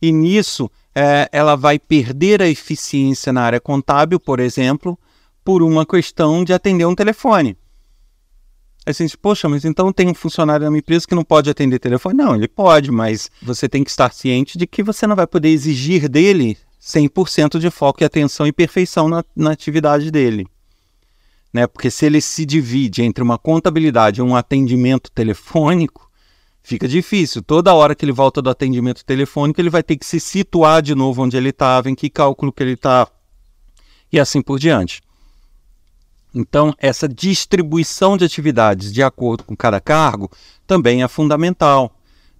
E 0.00 0.12
nisso 0.12 0.70
é, 0.94 1.28
ela 1.32 1.56
vai 1.56 1.78
perder 1.78 2.42
a 2.42 2.48
eficiência 2.48 3.32
na 3.32 3.42
área 3.42 3.60
contábil, 3.60 4.18
por 4.20 4.40
exemplo, 4.40 4.98
por 5.44 5.62
uma 5.62 5.86
questão 5.86 6.44
de 6.44 6.52
atender 6.52 6.84
um 6.84 6.94
telefone. 6.94 7.56
Você 8.86 9.04
diz, 9.04 9.14
poxa, 9.14 9.48
mas 9.48 9.64
então 9.64 9.92
tem 9.92 10.08
um 10.08 10.14
funcionário 10.14 10.64
na 10.64 10.70
minha 10.70 10.80
empresa 10.80 11.06
que 11.06 11.14
não 11.14 11.22
pode 11.22 11.50
atender 11.50 11.78
telefone? 11.78 12.16
Não, 12.16 12.34
ele 12.34 12.48
pode, 12.48 12.90
mas 12.90 13.30
você 13.42 13.68
tem 13.68 13.84
que 13.84 13.90
estar 13.90 14.12
ciente 14.12 14.56
de 14.56 14.66
que 14.66 14.82
você 14.82 15.06
não 15.06 15.14
vai 15.14 15.26
poder 15.26 15.48
exigir 15.48 16.08
dele 16.08 16.56
100% 16.80 17.58
de 17.58 17.70
foco 17.70 18.02
e 18.02 18.04
atenção 18.04 18.46
e 18.46 18.52
perfeição 18.52 19.08
na, 19.08 19.24
na 19.36 19.50
atividade 19.50 20.10
dele. 20.10 20.46
Né? 21.52 21.66
Porque 21.66 21.90
se 21.90 22.06
ele 22.06 22.20
se 22.20 22.46
divide 22.46 23.02
entre 23.02 23.22
uma 23.22 23.36
contabilidade 23.36 24.20
e 24.20 24.22
um 24.22 24.34
atendimento 24.34 25.10
telefônico, 25.10 26.10
fica 26.62 26.88
difícil. 26.88 27.42
Toda 27.42 27.74
hora 27.74 27.94
que 27.94 28.04
ele 28.04 28.12
volta 28.12 28.40
do 28.40 28.48
atendimento 28.48 29.04
telefônico, 29.04 29.60
ele 29.60 29.70
vai 29.70 29.82
ter 29.82 29.96
que 29.96 30.06
se 30.06 30.20
situar 30.20 30.80
de 30.80 30.94
novo 30.94 31.22
onde 31.22 31.36
ele 31.36 31.50
estava, 31.50 31.90
em 31.90 31.94
que 31.94 32.08
cálculo 32.08 32.52
que 32.52 32.62
ele 32.62 32.72
está, 32.72 33.08
e 34.12 34.18
assim 34.18 34.40
por 34.40 34.58
diante. 34.58 35.02
Então, 36.34 36.72
essa 36.78 37.08
distribuição 37.08 38.16
de 38.16 38.24
atividades 38.24 38.92
de 38.92 39.02
acordo 39.02 39.42
com 39.42 39.56
cada 39.56 39.80
cargo 39.80 40.30
também 40.66 41.02
é 41.02 41.08
fundamental. 41.08 41.92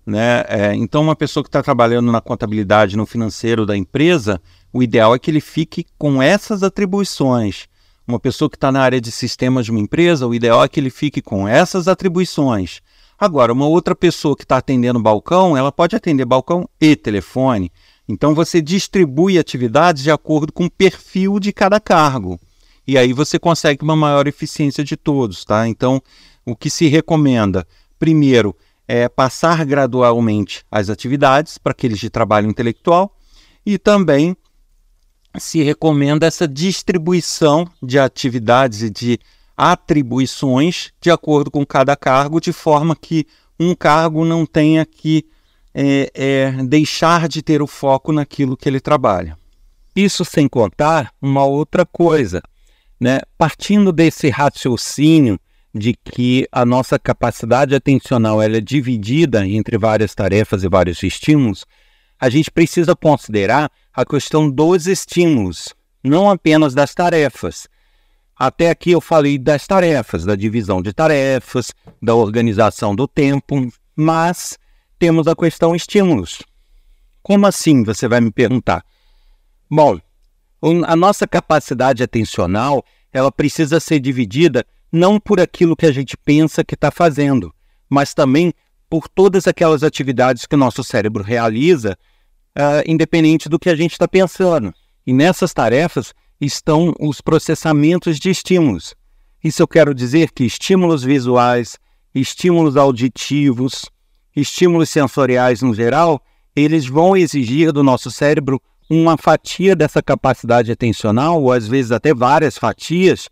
Né? 0.07 0.45
É, 0.49 0.75
então, 0.75 1.02
uma 1.02 1.14
pessoa 1.14 1.42
que 1.42 1.49
está 1.49 1.62
trabalhando 1.62 2.11
na 2.11 2.21
contabilidade, 2.21 2.97
no 2.97 3.07
financeiro 3.07 3.66
da 3.66 3.76
empresa, 3.76 4.40
o 4.73 4.83
ideal 4.83 5.14
é 5.14 5.19
que 5.19 5.30
ele 5.30 5.40
fique 5.40 5.87
com 5.99 6.23
essas 6.23 6.62
atribuições. 6.62 7.69
Uma 8.07 8.19
pessoa 8.19 8.50
que 8.50 8.57
está 8.57 8.73
na 8.73 8.80
área 8.80 9.00
de 9.00 9.12
sistemas 9.12 9.64
de 9.64 9.71
uma 9.71 9.80
empresa, 9.80 10.26
o 10.26 10.35
ideal 10.35 10.64
é 10.64 10.69
que 10.69 10.80
ele 10.80 10.90
fique 10.90 11.23
com 11.23 11.47
essas 11.47 11.87
atribuições. 11.87 12.80
Agora, 13.19 13.52
uma 13.52 13.66
outra 13.66 13.95
pessoa 13.95 14.35
que 14.35 14.45
está 14.45 14.57
atendendo 14.57 14.99
balcão, 14.99 15.57
ela 15.57 15.71
pode 15.71 15.95
atender 15.95 16.25
balcão 16.25 16.69
e 16.80 16.97
telefone. 16.97 17.71
Então, 18.09 18.35
você 18.35 18.61
distribui 18.61 19.38
atividades 19.38 20.02
de 20.02 20.11
acordo 20.11 20.52
com 20.52 20.64
o 20.64 20.71
perfil 20.71 21.38
de 21.38 21.52
cada 21.52 21.78
cargo. 21.78 22.40
E 22.87 22.99
aí 22.99 23.12
você 23.12 23.38
consegue 23.38 23.85
uma 23.85 23.95
maior 23.95 24.26
eficiência 24.26 24.83
de 24.83 24.97
todos, 24.97 25.45
tá? 25.45 25.69
Então, 25.69 26.02
o 26.45 26.57
que 26.57 26.71
se 26.71 26.88
recomenda? 26.88 27.64
Primeiro, 27.99 28.57
é 28.92 29.09
passar 29.09 29.64
gradualmente 29.64 30.64
as 30.68 30.90
atividades 30.90 31.59
para 31.59 31.70
aqueles 31.70 32.00
de 32.00 32.11
trabalho 32.11 32.50
intelectual 32.50 33.16
e 33.64 33.78
também 33.78 34.37
se 35.38 35.62
recomenda 35.62 36.26
essa 36.26 36.49
distribuição 36.49 37.70
de 37.80 38.00
atividades 38.00 38.82
e 38.82 38.90
de 38.90 39.20
atribuições 39.56 40.90
de 41.00 41.09
acordo 41.09 41.52
com 41.52 41.64
cada 41.64 41.94
cargo, 41.94 42.40
de 42.40 42.52
forma 42.52 42.97
que 42.97 43.28
um 43.61 43.76
cargo 43.76 44.25
não 44.25 44.44
tenha 44.44 44.85
que 44.85 45.25
é, 45.73 46.11
é, 46.12 46.50
deixar 46.64 47.28
de 47.28 47.42
ter 47.42 47.62
o 47.62 47.68
foco 47.68 48.11
naquilo 48.11 48.56
que 48.56 48.68
ele 48.68 48.80
trabalha. 48.80 49.38
Isso 49.94 50.25
sem 50.25 50.49
contar 50.49 51.14
uma 51.23 51.44
outra 51.44 51.87
coisa. 51.87 52.42
Né? 52.99 53.20
Partindo 53.38 53.92
desse 53.92 54.28
raciocínio 54.30 55.38
de 55.75 55.95
que 55.95 56.49
a 56.50 56.65
nossa 56.65 56.99
capacidade 56.99 57.75
atencional 57.75 58.43
ela 58.43 58.57
é 58.57 58.61
dividida 58.61 59.47
entre 59.47 59.79
várias 59.79 60.15
tarefas 60.15 60.65
e 60.65 60.69
vários 60.69 61.03
estímulos, 61.03 61.65
a 62.19 62.29
gente 62.29 62.50
precisa 62.50 62.95
considerar 62.95 63.71
a 63.95 64.05
questão 64.05 64.50
dos 64.50 64.87
estímulos, 64.87 65.75
não 66.03 66.29
apenas 66.29 66.75
das 66.75 66.95
tarefas. 66.95 67.69
até 68.37 68.71
aqui 68.71 68.91
eu 68.93 69.00
falei 69.00 69.39
das 69.39 69.67
tarefas, 69.67 70.25
da 70.25 70.35
divisão 70.35 70.83
de 70.83 70.93
tarefas, 70.93 71.73
da 72.03 72.15
organização 72.15 72.95
do 72.95 73.07
tempo, 73.07 73.71
mas 73.95 74.59
temos 74.99 75.29
a 75.29 75.37
questão 75.37 75.75
estímulos. 75.75 76.43
Como 77.23 77.47
assim? 77.47 77.85
Você 77.85 78.09
vai 78.09 78.21
me 78.21 78.31
perguntar. 78.33 78.83
Bom, 79.71 80.00
a 80.87 80.97
nossa 80.97 81.27
capacidade 81.27 82.03
atencional 82.03 82.85
ela 83.12 83.31
precisa 83.31 83.79
ser 83.79 84.00
dividida 84.00 84.65
não 84.92 85.20
por 85.20 85.40
aquilo 85.40 85.76
que 85.76 85.87
a 85.87 85.92
gente 85.92 86.16
pensa 86.16 86.64
que 86.64 86.75
está 86.75 86.90
fazendo, 86.90 87.52
mas 87.88 88.14
também 88.14 88.52
por 88.88 89.09
todas 89.09 89.47
aquelas 89.47 89.82
atividades 89.82 90.47
que 90.47 90.54
o 90.54 90.59
nosso 90.59 90.82
cérebro 90.82 91.23
realiza, 91.23 91.97
uh, 92.56 92.82
independente 92.85 93.49
do 93.49 93.59
que 93.59 93.70
a 93.70 93.76
gente 93.76 93.92
está 93.92 94.09
pensando. 94.09 94.75
E 95.06 95.12
nessas 95.12 95.52
tarefas 95.54 96.12
estão 96.40 96.92
os 96.99 97.20
processamentos 97.20 98.18
de 98.18 98.30
estímulos. 98.30 98.94
Isso 99.42 99.62
eu 99.62 99.68
quero 99.68 99.94
dizer 99.94 100.32
que 100.32 100.44
estímulos 100.44 101.02
visuais, 101.02 101.78
estímulos 102.14 102.76
auditivos, 102.76 103.87
estímulos 104.35 104.90
sensoriais 104.90 105.62
no 105.62 105.75
geral, 105.75 106.20
eles 106.54 106.87
vão 106.87 107.16
exigir 107.16 107.73
do 107.73 107.82
nosso 107.82 108.11
cérebro 108.11 108.61
uma 108.88 109.16
fatia 109.16 109.76
dessa 109.76 110.02
capacidade 110.02 110.73
atencional, 110.73 111.40
ou 111.40 111.52
às 111.52 111.68
vezes 111.68 111.92
até 111.92 112.12
várias 112.12 112.59
fatias, 112.59 113.28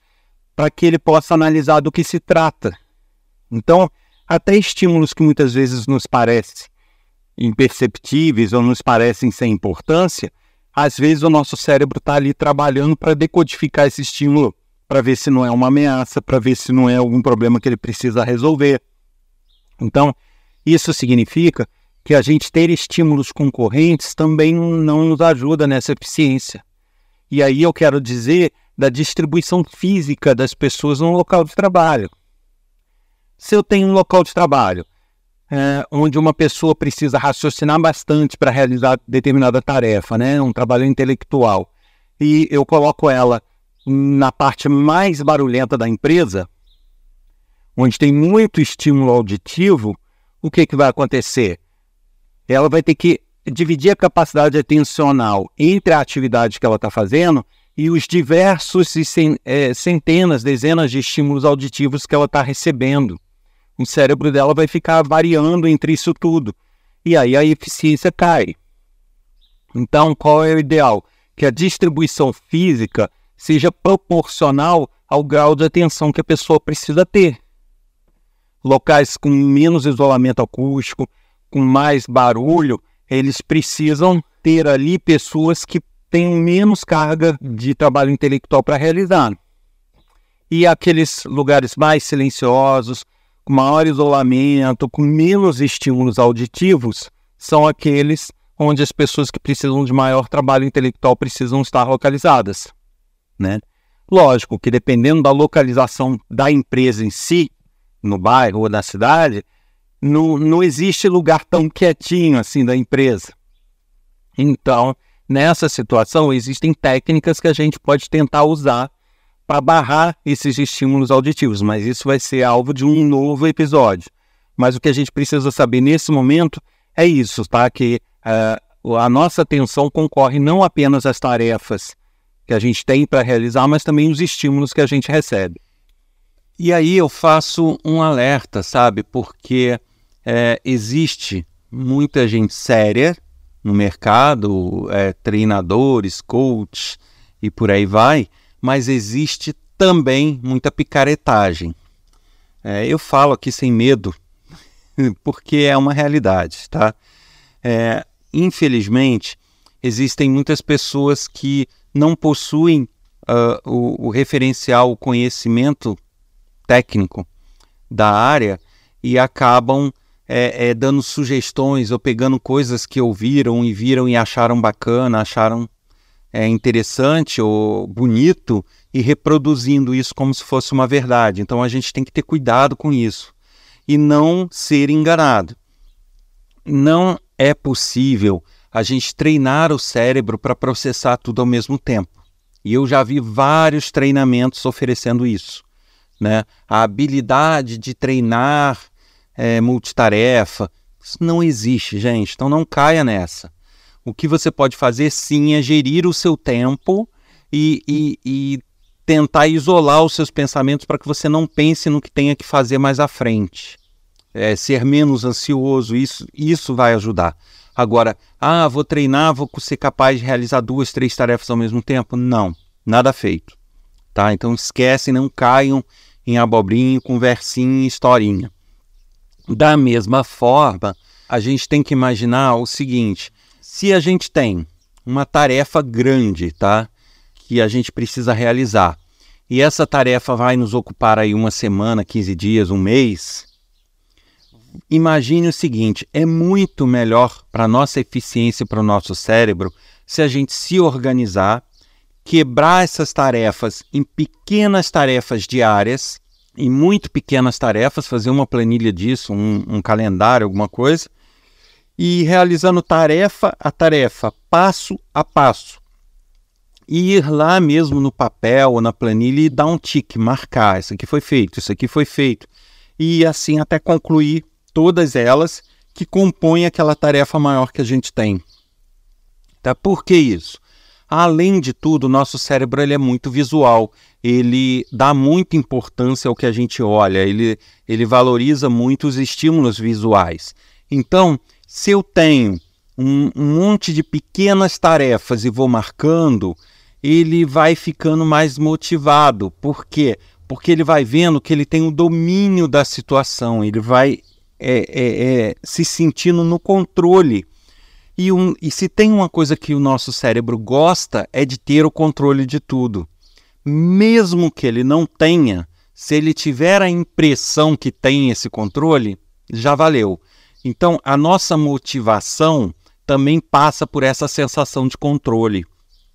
para 0.58 0.72
que 0.72 0.84
ele 0.84 0.98
possa 0.98 1.34
analisar 1.34 1.78
do 1.78 1.92
que 1.92 2.02
se 2.02 2.18
trata. 2.18 2.76
Então, 3.48 3.88
até 4.26 4.56
estímulos 4.56 5.14
que 5.14 5.22
muitas 5.22 5.54
vezes 5.54 5.86
nos 5.86 6.04
parecem 6.04 6.66
imperceptíveis 7.38 8.52
ou 8.52 8.60
nos 8.60 8.82
parecem 8.82 9.30
sem 9.30 9.52
importância, 9.52 10.32
às 10.74 10.96
vezes 10.96 11.22
o 11.22 11.30
nosso 11.30 11.56
cérebro 11.56 11.98
está 11.98 12.14
ali 12.14 12.34
trabalhando 12.34 12.96
para 12.96 13.14
decodificar 13.14 13.86
esse 13.86 14.02
estímulo, 14.02 14.52
para 14.88 15.00
ver 15.00 15.14
se 15.14 15.30
não 15.30 15.46
é 15.46 15.50
uma 15.52 15.68
ameaça, 15.68 16.20
para 16.20 16.40
ver 16.40 16.56
se 16.56 16.72
não 16.72 16.90
é 16.90 16.96
algum 16.96 17.22
problema 17.22 17.60
que 17.60 17.68
ele 17.68 17.76
precisa 17.76 18.24
resolver. 18.24 18.82
Então, 19.80 20.12
isso 20.66 20.92
significa 20.92 21.68
que 22.02 22.16
a 22.16 22.20
gente 22.20 22.50
ter 22.50 22.68
estímulos 22.68 23.30
concorrentes 23.30 24.12
também 24.12 24.56
não 24.56 25.04
nos 25.04 25.20
ajuda 25.20 25.68
nessa 25.68 25.92
eficiência. 25.92 26.64
E 27.30 27.44
aí 27.44 27.62
eu 27.62 27.72
quero 27.72 28.00
dizer 28.00 28.52
da 28.78 28.88
distribuição 28.88 29.64
física 29.64 30.36
das 30.36 30.54
pessoas 30.54 31.00
no 31.00 31.10
local 31.10 31.42
de 31.42 31.52
trabalho. 31.52 32.08
Se 33.36 33.56
eu 33.56 33.62
tenho 33.64 33.88
um 33.88 33.92
local 33.92 34.22
de 34.22 34.32
trabalho 34.32 34.86
é, 35.50 35.84
onde 35.90 36.16
uma 36.16 36.32
pessoa 36.32 36.76
precisa 36.76 37.18
raciocinar 37.18 37.80
bastante 37.80 38.36
para 38.36 38.52
realizar 38.52 39.00
determinada 39.08 39.60
tarefa, 39.60 40.16
né, 40.16 40.40
um 40.40 40.52
trabalho 40.52 40.84
intelectual, 40.84 41.72
e 42.20 42.46
eu 42.52 42.64
coloco 42.64 43.10
ela 43.10 43.42
na 43.84 44.30
parte 44.30 44.68
mais 44.68 45.20
barulhenta 45.22 45.76
da 45.76 45.88
empresa, 45.88 46.48
onde 47.76 47.98
tem 47.98 48.12
muito 48.12 48.60
estímulo 48.60 49.10
auditivo, 49.10 49.98
o 50.40 50.50
que, 50.50 50.66
que 50.66 50.76
vai 50.76 50.88
acontecer? 50.88 51.58
Ela 52.46 52.68
vai 52.68 52.82
ter 52.82 52.94
que 52.94 53.20
dividir 53.50 53.90
a 53.90 53.96
capacidade 53.96 54.56
atencional 54.56 55.50
entre 55.58 55.92
a 55.92 56.00
atividade 56.00 56.60
que 56.60 56.66
ela 56.66 56.76
está 56.76 56.90
fazendo 56.90 57.44
e 57.78 57.88
os 57.90 58.08
diversos 58.08 58.92
é, 59.44 59.72
centenas, 59.72 60.42
dezenas 60.42 60.90
de 60.90 60.98
estímulos 60.98 61.44
auditivos 61.44 62.06
que 62.06 62.12
ela 62.12 62.24
está 62.24 62.42
recebendo. 62.42 63.16
O 63.78 63.86
cérebro 63.86 64.32
dela 64.32 64.52
vai 64.52 64.66
ficar 64.66 65.06
variando 65.06 65.68
entre 65.68 65.92
isso 65.92 66.12
tudo. 66.12 66.52
E 67.04 67.16
aí 67.16 67.36
a 67.36 67.44
eficiência 67.44 68.10
cai. 68.10 68.56
Então, 69.72 70.12
qual 70.12 70.44
é 70.44 70.54
o 70.54 70.58
ideal? 70.58 71.04
Que 71.36 71.46
a 71.46 71.52
distribuição 71.52 72.32
física 72.32 73.08
seja 73.36 73.70
proporcional 73.70 74.90
ao 75.08 75.22
grau 75.22 75.54
de 75.54 75.64
atenção 75.64 76.10
que 76.10 76.20
a 76.20 76.24
pessoa 76.24 76.58
precisa 76.58 77.06
ter 77.06 77.38
locais 78.64 79.16
com 79.16 79.30
menos 79.30 79.86
isolamento 79.86 80.42
acústico, 80.42 81.08
com 81.48 81.60
mais 81.60 82.06
barulho, 82.06 82.82
eles 83.08 83.40
precisam 83.40 84.20
ter 84.42 84.66
ali 84.66 84.98
pessoas 84.98 85.64
que 85.64 85.80
tenham 86.10 86.34
menos 86.34 86.84
carga 86.84 87.38
de 87.40 87.74
trabalho 87.74 88.10
intelectual 88.10 88.62
para 88.62 88.76
realizar. 88.76 89.32
E 90.50 90.66
aqueles 90.66 91.24
lugares 91.24 91.76
mais 91.76 92.04
silenciosos, 92.04 93.04
com 93.44 93.52
maior 93.52 93.86
isolamento, 93.86 94.88
com 94.88 95.02
menos 95.02 95.60
estímulos 95.60 96.18
auditivos, 96.18 97.10
são 97.36 97.66
aqueles 97.66 98.32
onde 98.58 98.82
as 98.82 98.90
pessoas 98.90 99.30
que 99.30 99.38
precisam 99.38 99.84
de 99.84 99.92
maior 99.92 100.28
trabalho 100.28 100.64
intelectual 100.64 101.14
precisam 101.16 101.62
estar 101.62 101.84
localizadas. 101.84 102.68
Né? 103.38 103.60
Lógico 104.10 104.58
que 104.58 104.70
dependendo 104.70 105.22
da 105.22 105.30
localização 105.30 106.18
da 106.30 106.50
empresa 106.50 107.04
em 107.04 107.10
si, 107.10 107.50
no 108.02 108.18
bairro 108.18 108.60
ou 108.60 108.68
na 108.68 108.82
cidade, 108.82 109.44
não, 110.00 110.38
não 110.38 110.62
existe 110.62 111.08
lugar 111.08 111.44
tão 111.44 111.68
quietinho 111.68 112.38
assim 112.38 112.64
da 112.64 112.74
empresa. 112.74 113.32
Então, 114.36 114.96
nessa 115.28 115.68
situação, 115.68 116.32
existem 116.32 116.72
técnicas 116.72 117.40
que 117.40 117.48
a 117.48 117.52
gente 117.52 117.78
pode 117.78 118.08
tentar 118.08 118.44
usar 118.44 118.90
para 119.46 119.60
barrar 119.60 120.16
esses 120.24 120.58
estímulos 120.58 121.10
auditivos, 121.10 121.62
mas 121.62 121.84
isso 121.86 122.04
vai 122.04 122.20
ser 122.20 122.42
alvo 122.42 122.72
de 122.74 122.84
um 122.84 123.04
novo 123.06 123.46
episódio. 123.46 124.10
Mas 124.56 124.76
o 124.76 124.80
que 124.80 124.88
a 124.88 124.92
gente 124.92 125.12
precisa 125.12 125.50
saber 125.50 125.80
nesse 125.80 126.10
momento 126.10 126.60
é 126.96 127.06
isso, 127.06 127.44
tá? 127.44 127.70
Que 127.70 128.00
uh, 128.84 128.96
a 128.96 129.08
nossa 129.08 129.42
atenção 129.42 129.90
concorre 129.90 130.38
não 130.38 130.62
apenas 130.62 131.06
às 131.06 131.18
tarefas 131.18 131.96
que 132.46 132.54
a 132.54 132.58
gente 132.58 132.84
tem 132.84 133.06
para 133.06 133.22
realizar, 133.22 133.68
mas 133.68 133.84
também 133.84 134.10
os 134.10 134.20
estímulos 134.20 134.72
que 134.72 134.80
a 134.80 134.86
gente 134.86 135.10
recebe. 135.10 135.60
E 136.58 136.72
aí 136.72 136.96
eu 136.96 137.08
faço 137.08 137.78
um 137.84 138.02
alerta, 138.02 138.62
sabe? 138.62 139.02
Porque 139.02 139.78
é, 140.26 140.60
existe 140.64 141.46
muita 141.70 142.26
gente 142.26 142.52
séria 142.52 143.16
no 143.62 143.74
mercado, 143.74 144.88
é, 144.90 145.12
treinadores, 145.12 146.20
coach 146.20 146.98
e 147.40 147.50
por 147.50 147.70
aí 147.70 147.86
vai, 147.86 148.28
mas 148.60 148.88
existe 148.88 149.54
também 149.76 150.40
muita 150.42 150.70
picaretagem. 150.70 151.74
É, 152.62 152.86
eu 152.86 152.98
falo 152.98 153.32
aqui 153.32 153.52
sem 153.52 153.72
medo, 153.72 154.14
porque 155.22 155.58
é 155.58 155.76
uma 155.76 155.92
realidade, 155.92 156.68
tá? 156.68 156.94
É, 157.62 158.04
infelizmente, 158.32 159.38
existem 159.82 160.30
muitas 160.30 160.60
pessoas 160.60 161.28
que 161.28 161.66
não 161.94 162.14
possuem 162.14 162.88
uh, 163.28 163.70
o, 163.70 164.08
o 164.08 164.10
referencial, 164.10 164.90
o 164.90 164.96
conhecimento 164.96 165.96
técnico 166.66 167.26
da 167.90 168.10
área 168.10 168.60
e 169.02 169.18
acabam 169.18 169.92
é, 170.28 170.68
é, 170.68 170.74
dando 170.74 171.02
sugestões 171.02 171.90
ou 171.90 171.98
pegando 171.98 172.38
coisas 172.38 172.84
que 172.84 173.00
ouviram 173.00 173.64
e 173.64 173.72
viram 173.72 174.08
e 174.08 174.16
acharam 174.16 174.60
bacana, 174.60 175.20
acharam 175.20 175.68
é, 176.32 176.46
interessante 176.46 177.40
ou 177.40 177.86
bonito 177.86 178.64
e 178.92 179.00
reproduzindo 179.00 179.94
isso 179.94 180.14
como 180.14 180.34
se 180.34 180.44
fosse 180.44 180.72
uma 180.72 180.86
verdade. 180.86 181.40
Então 181.40 181.62
a 181.62 181.68
gente 181.68 181.92
tem 181.92 182.04
que 182.04 182.12
ter 182.12 182.22
cuidado 182.22 182.76
com 182.76 182.92
isso 182.92 183.32
e 183.86 183.96
não 183.96 184.48
ser 184.50 184.90
enganado. 184.90 185.56
Não 186.64 187.18
é 187.38 187.54
possível 187.54 188.44
a 188.70 188.82
gente 188.82 189.14
treinar 189.14 189.72
o 189.72 189.78
cérebro 189.78 190.38
para 190.38 190.54
processar 190.54 191.16
tudo 191.16 191.40
ao 191.40 191.46
mesmo 191.46 191.78
tempo. 191.78 192.22
E 192.62 192.74
eu 192.74 192.86
já 192.86 193.02
vi 193.02 193.18
vários 193.18 193.90
treinamentos 193.90 194.66
oferecendo 194.66 195.26
isso 195.26 195.66
né? 196.20 196.44
A 196.68 196.82
habilidade 196.82 197.78
de 197.78 197.94
treinar 197.94 198.78
é, 199.38 199.60
multitarefa, 199.60 200.68
isso 201.00 201.18
não 201.20 201.40
existe, 201.40 202.00
gente. 202.00 202.32
Então 202.34 202.48
não 202.48 202.64
caia 202.64 203.04
nessa. 203.04 203.52
O 204.04 204.12
que 204.12 204.26
você 204.26 204.50
pode 204.50 204.76
fazer 204.76 205.10
sim 205.10 205.54
é 205.54 205.62
gerir 205.62 206.06
o 206.06 206.12
seu 206.12 206.36
tempo 206.36 207.08
e, 207.52 207.80
e, 207.86 208.18
e 208.24 208.58
tentar 209.06 209.46
isolar 209.46 210.02
os 210.02 210.12
seus 210.12 210.28
pensamentos 210.28 210.84
para 210.84 210.98
que 210.98 211.06
você 211.06 211.28
não 211.28 211.46
pense 211.46 211.88
no 211.88 212.00
que 212.00 212.10
tenha 212.10 212.34
que 212.34 212.44
fazer 212.44 212.78
mais 212.78 212.98
à 212.98 213.06
frente. 213.06 213.78
É, 214.34 214.56
ser 214.56 214.84
menos 214.84 215.24
ansioso, 215.24 215.94
isso, 215.94 216.26
isso 216.34 216.74
vai 216.74 216.94
ajudar. 216.94 217.36
Agora, 217.76 218.16
ah, 218.40 218.66
vou 218.66 218.82
treinar, 218.84 219.32
vou 219.32 219.48
ser 219.58 219.76
capaz 219.76 220.18
de 220.18 220.26
realizar 220.26 220.60
duas, 220.60 220.92
três 220.92 221.14
tarefas 221.14 221.48
ao 221.48 221.56
mesmo 221.56 221.80
tempo? 221.80 222.16
Não, 222.16 222.54
nada 222.84 223.12
feito. 223.12 223.56
Tá? 224.12 224.32
Então 224.32 224.52
esquece, 224.52 225.12
não 225.12 225.28
caiam 225.28 225.84
em 226.26 226.38
abobrinho, 226.38 227.00
conversinha 227.00 227.86
historinha. 227.86 228.50
Da 229.48 229.76
mesma 229.76 230.22
forma, 230.22 230.94
a 231.28 231.40
gente 231.40 231.68
tem 231.68 231.82
que 231.82 231.94
imaginar 231.94 232.56
o 232.56 232.66
seguinte: 232.66 233.32
se 233.60 233.92
a 233.92 234.00
gente 234.00 234.30
tem 234.30 234.66
uma 235.04 235.24
tarefa 235.24 235.80
grande, 235.80 236.52
tá? 236.52 236.88
Que 237.34 237.60
a 237.60 237.68
gente 237.68 237.90
precisa 237.90 238.32
realizar, 238.34 238.98
e 239.48 239.62
essa 239.62 239.86
tarefa 239.86 240.36
vai 240.36 240.56
nos 240.56 240.74
ocupar 240.74 241.18
aí 241.18 241.32
uma 241.32 241.50
semana, 241.50 242.04
15 242.04 242.34
dias, 242.34 242.70
um 242.70 242.76
mês. 242.76 243.46
Imagine 244.90 245.48
o 245.48 245.52
seguinte: 245.52 246.06
é 246.12 246.26
muito 246.26 246.86
melhor 246.86 247.42
para 247.50 247.64
a 247.64 247.68
nossa 247.68 248.00
eficiência, 248.00 248.66
para 248.66 248.80
o 248.80 248.82
nosso 248.82 249.14
cérebro, 249.14 249.72
se 250.06 250.20
a 250.20 250.28
gente 250.28 250.52
se 250.52 250.78
organizar, 250.78 251.62
quebrar 252.22 252.84
essas 252.84 253.14
tarefas 253.14 253.82
em 253.92 254.02
pequenas 254.02 254.90
tarefas 254.90 255.44
diárias, 255.44 256.20
em 256.58 256.68
muito 256.68 257.10
pequenas 257.10 257.56
tarefas, 257.58 258.06
fazer 258.06 258.30
uma 258.30 258.46
planilha 258.46 258.92
disso, 258.92 259.32
um, 259.32 259.64
um 259.68 259.80
calendário, 259.80 260.44
alguma 260.44 260.68
coisa, 260.68 261.08
e 261.96 262.24
realizando 262.24 262.82
tarefa 262.82 263.56
a 263.58 263.70
tarefa, 263.70 264.32
passo 264.50 264.98
a 265.14 265.22
passo. 265.22 265.80
E 266.86 267.14
ir 267.14 267.30
lá 267.30 267.60
mesmo 267.60 268.00
no 268.00 268.10
papel 268.10 268.72
ou 268.72 268.80
na 268.80 268.92
planilha 268.92 269.42
e 269.42 269.48
dar 269.48 269.66
um 269.66 269.78
tique, 269.78 270.18
marcar, 270.18 270.80
isso 270.80 270.94
aqui 270.94 271.06
foi 271.06 271.20
feito, 271.20 271.60
isso 271.60 271.70
aqui 271.70 271.86
foi 271.86 272.04
feito. 272.04 272.46
E 272.98 273.24
assim 273.24 273.60
até 273.60 273.78
concluir 273.78 274.44
todas 274.74 275.14
elas 275.14 275.62
que 275.94 276.04
compõem 276.04 276.66
aquela 276.66 276.96
tarefa 276.96 277.38
maior 277.38 277.70
que 277.70 277.80
a 277.80 277.84
gente 277.84 278.12
tem. 278.12 278.42
Tá? 279.62 279.74
Por 279.74 280.04
que 280.04 280.14
isso? 280.14 280.58
Além 281.08 281.60
de 281.60 281.72
tudo, 281.72 282.04
o 282.04 282.08
nosso 282.08 282.38
cérebro 282.38 282.82
ele 282.82 282.92
é 282.92 282.98
muito 282.98 283.30
visual, 283.30 283.90
ele 284.22 284.84
dá 284.92 285.14
muita 285.14 285.56
importância 285.56 286.28
ao 286.28 286.36
que 286.36 286.44
a 286.44 286.52
gente 286.52 286.82
olha, 286.82 287.20
ele, 287.20 287.58
ele 287.88 288.04
valoriza 288.04 288.68
muito 288.68 289.08
os 289.08 289.16
estímulos 289.16 289.78
visuais. 289.78 290.54
Então, 290.90 291.40
se 291.66 291.90
eu 291.90 292.02
tenho 292.02 292.60
um, 292.96 293.30
um 293.34 293.54
monte 293.58 293.94
de 293.94 294.02
pequenas 294.02 294.78
tarefas 294.78 295.44
e 295.44 295.50
vou 295.50 295.68
marcando, 295.68 296.54
ele 297.02 297.44
vai 297.44 297.74
ficando 297.74 298.26
mais 298.26 298.58
motivado. 298.58 299.50
Por 299.50 299.86
quê? 299.86 300.18
Porque 300.46 300.72
ele 300.72 300.84
vai 300.84 301.04
vendo 301.04 301.40
que 301.40 301.52
ele 301.52 301.64
tem 301.64 301.86
o 301.86 301.90
domínio 301.90 302.68
da 302.68 302.84
situação, 302.84 303.64
ele 303.64 303.80
vai 303.80 304.18
é, 304.58 304.78
é, 304.88 305.48
é, 305.50 305.54
se 305.62 305.84
sentindo 305.84 306.42
no 306.42 306.58
controle 306.58 307.46
e, 308.18 308.32
um, 308.32 308.52
e 308.60 308.68
se 308.68 308.88
tem 308.88 309.12
uma 309.12 309.28
coisa 309.28 309.56
que 309.56 309.72
o 309.72 309.78
nosso 309.78 310.12
cérebro 310.12 310.58
gosta 310.58 311.28
é 311.32 311.44
de 311.44 311.56
ter 311.56 311.86
o 311.86 311.90
controle 311.90 312.44
de 312.44 312.58
tudo. 312.58 313.08
Mesmo 313.64 314.50
que 314.50 314.66
ele 314.66 314.82
não 314.82 315.06
tenha, 315.06 315.68
se 315.94 316.16
ele 316.16 316.34
tiver 316.34 316.82
a 316.82 316.90
impressão 316.90 317.76
que 317.76 317.92
tem 317.92 318.30
esse 318.30 318.50
controle, 318.50 319.16
já 319.52 319.76
valeu. 319.76 320.20
Então, 320.64 320.98
a 321.04 321.16
nossa 321.16 321.56
motivação 321.56 322.74
também 323.06 323.40
passa 323.40 323.86
por 323.86 324.02
essa 324.02 324.26
sensação 324.26 324.88
de 324.88 324.96
controle. 324.96 325.64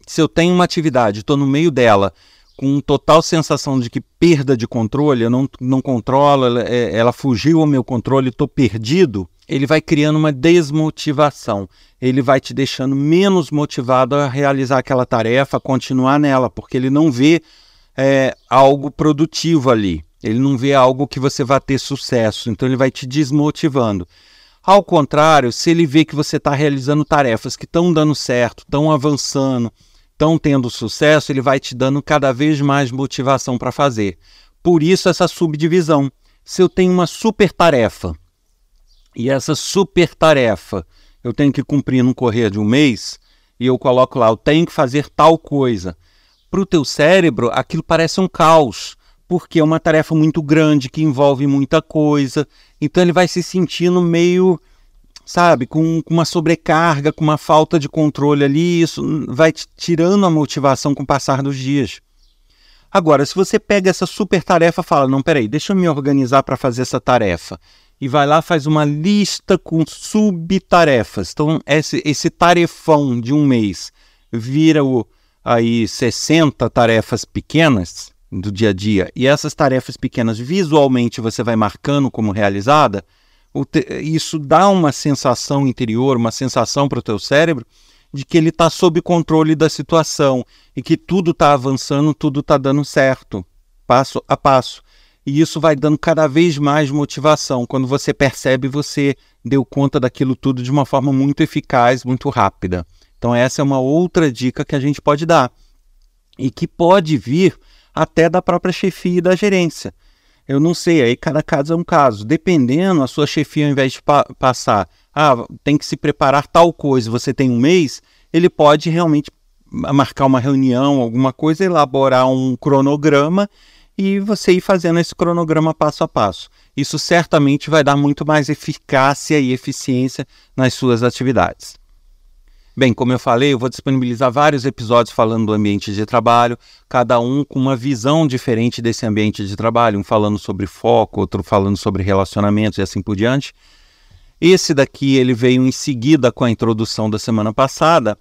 Se 0.05 0.19
eu 0.19 0.27
tenho 0.27 0.53
uma 0.53 0.65
atividade, 0.65 1.21
estou 1.21 1.37
no 1.37 1.47
meio 1.47 1.71
dela, 1.71 2.13
com 2.57 2.79
total 2.79 3.21
sensação 3.21 3.79
de 3.79 3.89
que 3.89 4.01
perda 4.01 4.55
de 4.55 4.67
controle, 4.67 5.23
eu 5.23 5.29
não, 5.29 5.49
não 5.59 5.81
controlo, 5.81 6.45
ela, 6.45 6.63
é, 6.63 6.95
ela 6.95 7.11
fugiu 7.11 7.59
ao 7.59 7.67
meu 7.67 7.83
controle, 7.83 8.29
estou 8.29 8.47
perdido, 8.47 9.27
ele 9.47 9.65
vai 9.65 9.81
criando 9.81 10.17
uma 10.17 10.31
desmotivação. 10.31 11.67
Ele 12.01 12.21
vai 12.21 12.39
te 12.39 12.53
deixando 12.53 12.95
menos 12.95 13.51
motivado 13.51 14.15
a 14.15 14.27
realizar 14.27 14.79
aquela 14.79 15.05
tarefa, 15.05 15.57
a 15.57 15.59
continuar 15.59 16.19
nela, 16.19 16.49
porque 16.49 16.77
ele 16.77 16.89
não 16.89 17.11
vê 17.11 17.41
é, 17.97 18.35
algo 18.49 18.89
produtivo 18.91 19.69
ali. 19.69 20.03
Ele 20.23 20.39
não 20.39 20.57
vê 20.57 20.73
algo 20.73 21.07
que 21.07 21.19
você 21.19 21.43
vai 21.43 21.59
ter 21.59 21.79
sucesso. 21.79 22.49
Então 22.49 22.67
ele 22.67 22.77
vai 22.77 22.89
te 22.89 23.05
desmotivando. 23.05 24.07
Ao 24.61 24.81
contrário, 24.81 25.51
se 25.51 25.69
ele 25.71 25.85
vê 25.85 26.05
que 26.05 26.15
você 26.15 26.37
está 26.37 26.51
realizando 26.51 27.03
tarefas 27.03 27.57
que 27.57 27.65
estão 27.65 27.91
dando 27.91 28.15
certo, 28.15 28.63
estão 28.63 28.89
avançando, 28.89 29.69
estão 30.13 30.37
tendo 30.37 30.69
sucesso, 30.69 31.31
ele 31.31 31.41
vai 31.41 31.59
te 31.59 31.75
dando 31.75 32.01
cada 32.01 32.31
vez 32.31 32.61
mais 32.61 32.91
motivação 32.91 33.57
para 33.57 33.71
fazer. 33.71 34.17
Por 34.61 34.81
isso, 34.81 35.09
essa 35.09 35.27
subdivisão. 35.27 36.09
Se 36.45 36.61
eu 36.61 36.69
tenho 36.69 36.93
uma 36.93 37.07
super 37.07 37.51
tarefa 37.51 38.15
e 39.15 39.29
essa 39.29 39.55
super 39.55 40.15
tarefa 40.15 40.85
eu 41.23 41.33
tenho 41.33 41.53
que 41.53 41.63
cumprir 41.63 42.03
no 42.03 42.13
correr 42.13 42.49
de 42.49 42.59
um 42.59 42.65
mês, 42.65 43.17
e 43.59 43.65
eu 43.65 43.79
coloco 43.79 44.19
lá, 44.19 44.27
eu 44.27 44.35
tenho 44.35 44.65
que 44.65 44.73
fazer 44.73 45.07
tal 45.09 45.37
coisa. 45.37 45.95
Para 46.51 46.59
o 46.59 46.65
teu 46.65 46.83
cérebro, 46.83 47.49
aquilo 47.53 47.81
parece 47.81 48.19
um 48.19 48.27
caos, 48.27 48.97
porque 49.27 49.59
é 49.59 49.63
uma 49.63 49.79
tarefa 49.79 50.13
muito 50.13 50.41
grande 50.41 50.89
que 50.89 51.01
envolve 51.01 51.47
muita 51.47 51.81
coisa. 51.81 52.45
Então 52.79 53.01
ele 53.01 53.13
vai 53.13 53.27
se 53.27 53.41
sentindo 53.41 54.01
meio, 54.01 54.59
sabe, 55.25 55.65
com, 55.65 56.01
com 56.01 56.13
uma 56.13 56.25
sobrecarga, 56.25 57.11
com 57.11 57.23
uma 57.23 57.37
falta 57.37 57.79
de 57.79 57.89
controle 57.89 58.43
ali. 58.43 58.81
Isso 58.81 59.25
vai 59.27 59.51
te 59.51 59.65
tirando 59.77 60.25
a 60.25 60.29
motivação 60.29 60.93
com 60.93 61.03
o 61.03 61.07
passar 61.07 61.41
dos 61.41 61.57
dias. 61.57 61.99
Agora, 62.91 63.25
se 63.25 63.33
você 63.33 63.57
pega 63.59 63.89
essa 63.89 64.05
super 64.05 64.43
tarefa 64.43 64.81
e 64.81 64.85
fala, 64.85 65.07
não, 65.07 65.21
peraí, 65.21 65.47
deixa 65.47 65.73
eu 65.73 65.77
me 65.77 65.89
organizar 65.89 66.43
para 66.43 66.55
fazer 66.55 66.83
essa 66.83 67.01
tarefa 67.01 67.59
e 68.03 68.07
vai 68.07 68.27
lá 68.27 68.41
faz 68.41 68.65
uma 68.65 68.83
lista 68.83 69.57
com 69.57 69.83
subtarefas. 69.87 71.31
Então, 71.31 71.59
esse, 71.65 72.01
esse 72.03 72.29
tarefão 72.29 73.19
de 73.19 73.33
um 73.33 73.45
mês 73.45 73.93
vira 74.31 74.83
o, 74.83 75.07
aí 75.43 75.87
60 75.87 76.69
tarefas 76.69 77.23
pequenas 77.23 78.11
do 78.29 78.51
dia 78.51 78.71
a 78.71 78.73
dia, 78.73 79.11
e 79.15 79.27
essas 79.27 79.53
tarefas 79.53 79.95
pequenas 79.95 80.39
visualmente 80.39 81.21
você 81.21 81.43
vai 81.43 81.55
marcando 81.55 82.09
como 82.09 82.31
realizada, 82.31 83.05
isso 84.01 84.39
dá 84.39 84.67
uma 84.67 84.91
sensação 84.91 85.67
interior, 85.67 86.17
uma 86.17 86.31
sensação 86.31 86.89
para 86.89 86.99
o 86.99 87.03
teu 87.03 87.19
cérebro 87.19 87.65
de 88.13 88.23
que 88.23 88.37
ele 88.37 88.49
está 88.49 88.69
sob 88.69 89.01
controle 89.01 89.55
da 89.55 89.69
situação 89.69 90.45
e 90.75 90.81
que 90.81 90.95
tudo 90.95 91.31
está 91.31 91.53
avançando, 91.53 92.13
tudo 92.13 92.41
está 92.41 92.57
dando 92.57 92.85
certo, 92.85 93.43
passo 93.87 94.23
a 94.27 94.37
passo. 94.37 94.83
E 95.25 95.39
isso 95.39 95.59
vai 95.59 95.75
dando 95.75 95.97
cada 95.97 96.27
vez 96.27 96.57
mais 96.57 96.91
motivação. 96.91 97.65
Quando 97.65 97.87
você 97.87 98.13
percebe, 98.13 98.67
você 98.67 99.15
deu 99.43 99.65
conta 99.65 99.99
daquilo 99.99 100.35
tudo 100.35 100.61
de 100.61 100.69
uma 100.69 100.85
forma 100.85 101.13
muito 101.13 101.41
eficaz, 101.41 102.03
muito 102.03 102.29
rápida. 102.29 102.85
Então, 103.17 103.33
essa 103.33 103.61
é 103.61 103.63
uma 103.63 103.79
outra 103.79 104.31
dica 104.31 104.65
que 104.65 104.75
a 104.75 104.79
gente 104.79 105.01
pode 105.01 105.25
dar. 105.25 105.51
E 106.37 106.51
que 106.51 106.67
pode 106.67 107.17
vir 107.17 107.57
até 107.95 108.29
da 108.29 108.41
própria 108.41 108.73
chefia 108.73 109.19
e 109.19 109.21
da 109.21 109.33
gerência. 109.33 109.93
Eu 110.47 110.59
não 110.59 110.73
sei, 110.73 111.01
aí 111.01 111.15
cada 111.15 111.41
caso 111.41 111.73
é 111.73 111.75
um 111.75 111.83
caso. 111.83 112.25
Dependendo, 112.25 113.01
a 113.01 113.07
sua 113.07 113.25
chefia, 113.25 113.65
ao 113.65 113.71
invés 113.71 113.93
de 113.93 114.01
pa 114.01 114.25
passar, 114.37 114.87
ah, 115.13 115.45
tem 115.63 115.77
que 115.77 115.85
se 115.85 115.95
preparar 115.95 116.47
tal 116.47 116.73
coisa, 116.73 117.09
você 117.09 117.33
tem 117.33 117.49
um 117.49 117.57
mês, 117.57 118.01
ele 118.31 118.49
pode 118.49 118.89
realmente 118.89 119.31
marcar 119.71 120.25
uma 120.25 120.39
reunião, 120.39 121.01
alguma 121.01 121.33
coisa, 121.33 121.63
elaborar 121.63 122.29
um 122.29 122.55
cronograma 122.55 123.49
e 123.97 124.19
você 124.19 124.51
ir 124.53 124.61
fazendo 124.61 124.99
esse 124.99 125.15
cronograma 125.15 125.73
passo 125.73 126.03
a 126.03 126.07
passo. 126.07 126.49
Isso 126.75 126.99
certamente 126.99 127.69
vai 127.69 127.83
dar 127.83 127.95
muito 127.95 128.25
mais 128.25 128.49
eficácia 128.49 129.39
e 129.39 129.51
eficiência 129.51 130.25
nas 130.55 130.73
suas 130.73 131.03
atividades. 131.03 131.75
Bem, 132.75 132.91
como 132.91 133.13
eu 133.13 133.19
falei, 133.19 133.53
eu 133.53 133.59
vou 133.59 133.69
disponibilizar 133.69 134.31
vários 134.31 134.65
episódios 134.65 135.13
falando 135.13 135.45
do 135.45 135.53
ambiente 135.53 135.93
de 135.93 136.07
trabalho, 136.07 136.57
cada 136.89 137.19
um 137.19 137.43
com 137.43 137.59
uma 137.59 137.75
visão 137.75 138.25
diferente 138.25 138.81
desse 138.81 139.05
ambiente 139.05 139.45
de 139.45 139.55
trabalho, 139.55 139.99
um 139.99 140.03
falando 140.03 140.39
sobre 140.39 140.65
foco, 140.65 141.21
outro 141.21 141.43
falando 141.43 141.77
sobre 141.77 142.01
relacionamentos 142.01 142.79
e 142.79 142.81
assim 142.81 142.99
por 142.99 143.15
diante. 143.15 143.53
Esse 144.41 144.73
daqui 144.73 145.17
ele 145.17 145.35
veio 145.35 145.63
em 145.63 145.71
seguida 145.71 146.31
com 146.31 146.45
a 146.45 146.49
introdução 146.49 147.11
da 147.11 147.19
semana 147.19 147.53
passada, 147.53 148.17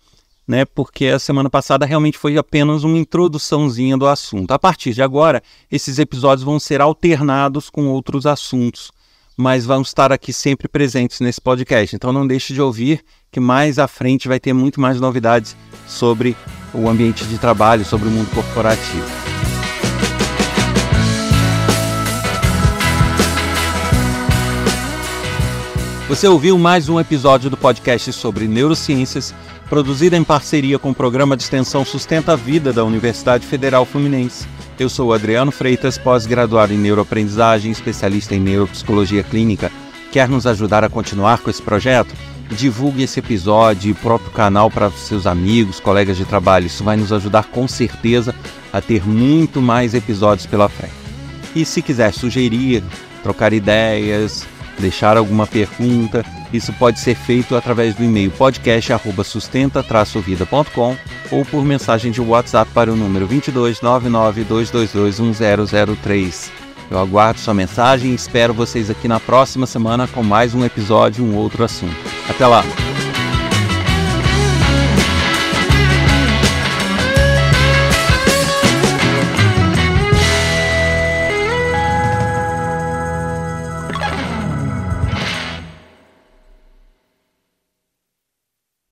né? 0.47 0.67
Porque 0.67 1.07
a 1.07 1.19
semana 1.19 1.49
passada 1.49 1.87
realmente 1.87 2.19
foi 2.19 2.37
apenas 2.37 2.85
uma 2.85 2.99
introduçãozinha 2.99 3.97
do 3.97 4.07
assunto. 4.07 4.53
A 4.53 4.59
partir 4.59 4.93
de 4.93 5.01
agora, 5.01 5.43
esses 5.71 5.99
episódios 5.99 6.45
vão 6.45 6.61
ser 6.61 6.83
alternados 6.83 7.71
com 7.71 7.87
outros 7.87 8.27
assuntos, 8.27 8.93
mas 9.37 9.65
vão 9.65 9.83
estar 9.83 10.13
aqui 10.13 10.33
sempre 10.33 10.69
presentes 10.69 11.21
nesse 11.21 11.41
podcast. 11.41 11.95
Então 11.95 12.13
não 12.13 12.27
deixe 12.27 12.53
de 12.53 12.61
ouvir, 12.61 13.03
que 13.31 13.41
mais 13.41 13.79
à 13.79 13.89
frente 13.89 14.29
vai 14.29 14.39
ter 14.39 14.53
muito 14.53 14.81
mais 14.81 15.01
novidades 15.01 15.57
sobre 15.87 16.37
o 16.75 16.89
ambiente 16.89 17.25
de 17.25 17.39
trabalho, 17.39 17.85
sobre 17.85 18.09
o 18.09 18.11
mundo 18.11 18.31
corporativo. 18.35 19.07
Você 26.09 26.29
ouviu 26.29 26.59
mais 26.59 26.91
um 26.91 27.01
episódio 27.01 27.49
do 27.49 27.57
podcast 27.57 28.13
sobre 28.13 28.47
neurociências 28.47 29.35
produzida 29.69 30.17
em 30.17 30.25
parceria 30.25 30.79
com 30.79 30.91
o 30.91 30.95
programa 30.95 31.37
de 31.37 31.43
extensão 31.43 31.85
Sustenta 31.85 32.33
a 32.33 32.37
Vida 32.37 32.73
da 32.73 32.85
Universidade 32.85 33.47
Federal 33.47 33.85
Fluminense. 33.85 34.47
Eu 34.79 34.89
sou 34.89 35.13
Adriano 35.13 35.53
Freitas, 35.53 35.97
pós-graduado 35.99 36.73
em 36.73 36.79
neuroaprendizagem, 36.79 37.71
especialista 37.71 38.35
em 38.35 38.41
neuropsicologia 38.41 39.23
clínica. 39.23 39.71
Quer 40.11 40.29
nos 40.29 40.47
ajudar 40.47 40.85
a 40.85 40.89
continuar 40.89 41.39
com 41.39 41.51
esse 41.51 41.63
projeto? 41.63 42.15
Divulgue 42.51 43.05
esse 43.05 43.21
episódio 43.21 43.89
e 43.89 43.93
o 43.93 43.97
próprio 43.97 44.31
canal 44.31 44.71
para 44.71 44.91
seus 44.91 45.27
amigos, 45.27 45.81
colegas 45.81 46.17
de 46.17 46.25
trabalho. 46.25 46.67
Isso 46.67 46.85
vai 46.85 46.97
nos 46.97 47.13
ajudar 47.13 47.45
com 47.45 47.67
certeza 47.67 48.35
a 48.73 48.81
ter 48.81 49.07
muito 49.07 49.63
mais 49.63 49.95
episódios 49.95 50.47
pela 50.47 50.69
frente. 50.69 50.93
E 51.55 51.65
se 51.65 51.81
quiser 51.81 52.13
sugerir, 52.13 52.83
trocar 53.23 53.53
ideias, 53.53 54.47
deixar 54.79 55.17
alguma 55.17 55.47
pergunta, 55.47 56.23
isso 56.53 56.73
pode 56.75 57.01
ser 57.01 57.15
feito 57.15 57.57
através 57.57 57.95
do 57.95 58.05
e-mail 58.05 58.31
podcast@sustenta-vida.com 58.33 60.97
ou 61.31 61.43
por 61.45 61.65
mensagem 61.65 62.11
de 62.13 62.21
WhatsApp 62.21 62.71
para 62.73 62.93
o 62.93 62.97
número 62.97 63.27
22 63.27 63.81
1003. 63.81 66.53
Eu 66.91 66.99
aguardo 66.99 67.41
sua 67.41 67.55
mensagem 67.55 68.11
e 68.11 68.15
espero 68.15 68.53
vocês 68.53 68.91
aqui 68.91 69.09
na 69.09 69.19
próxima 69.19 69.67
semana 69.67 70.07
com 70.07 70.23
mais 70.23 70.55
um 70.55 70.63
episódio, 70.63 71.25
um 71.25 71.35
outro 71.37 71.65
assunto. 71.65 71.97
Até 72.29 72.47
lá! 72.47 72.63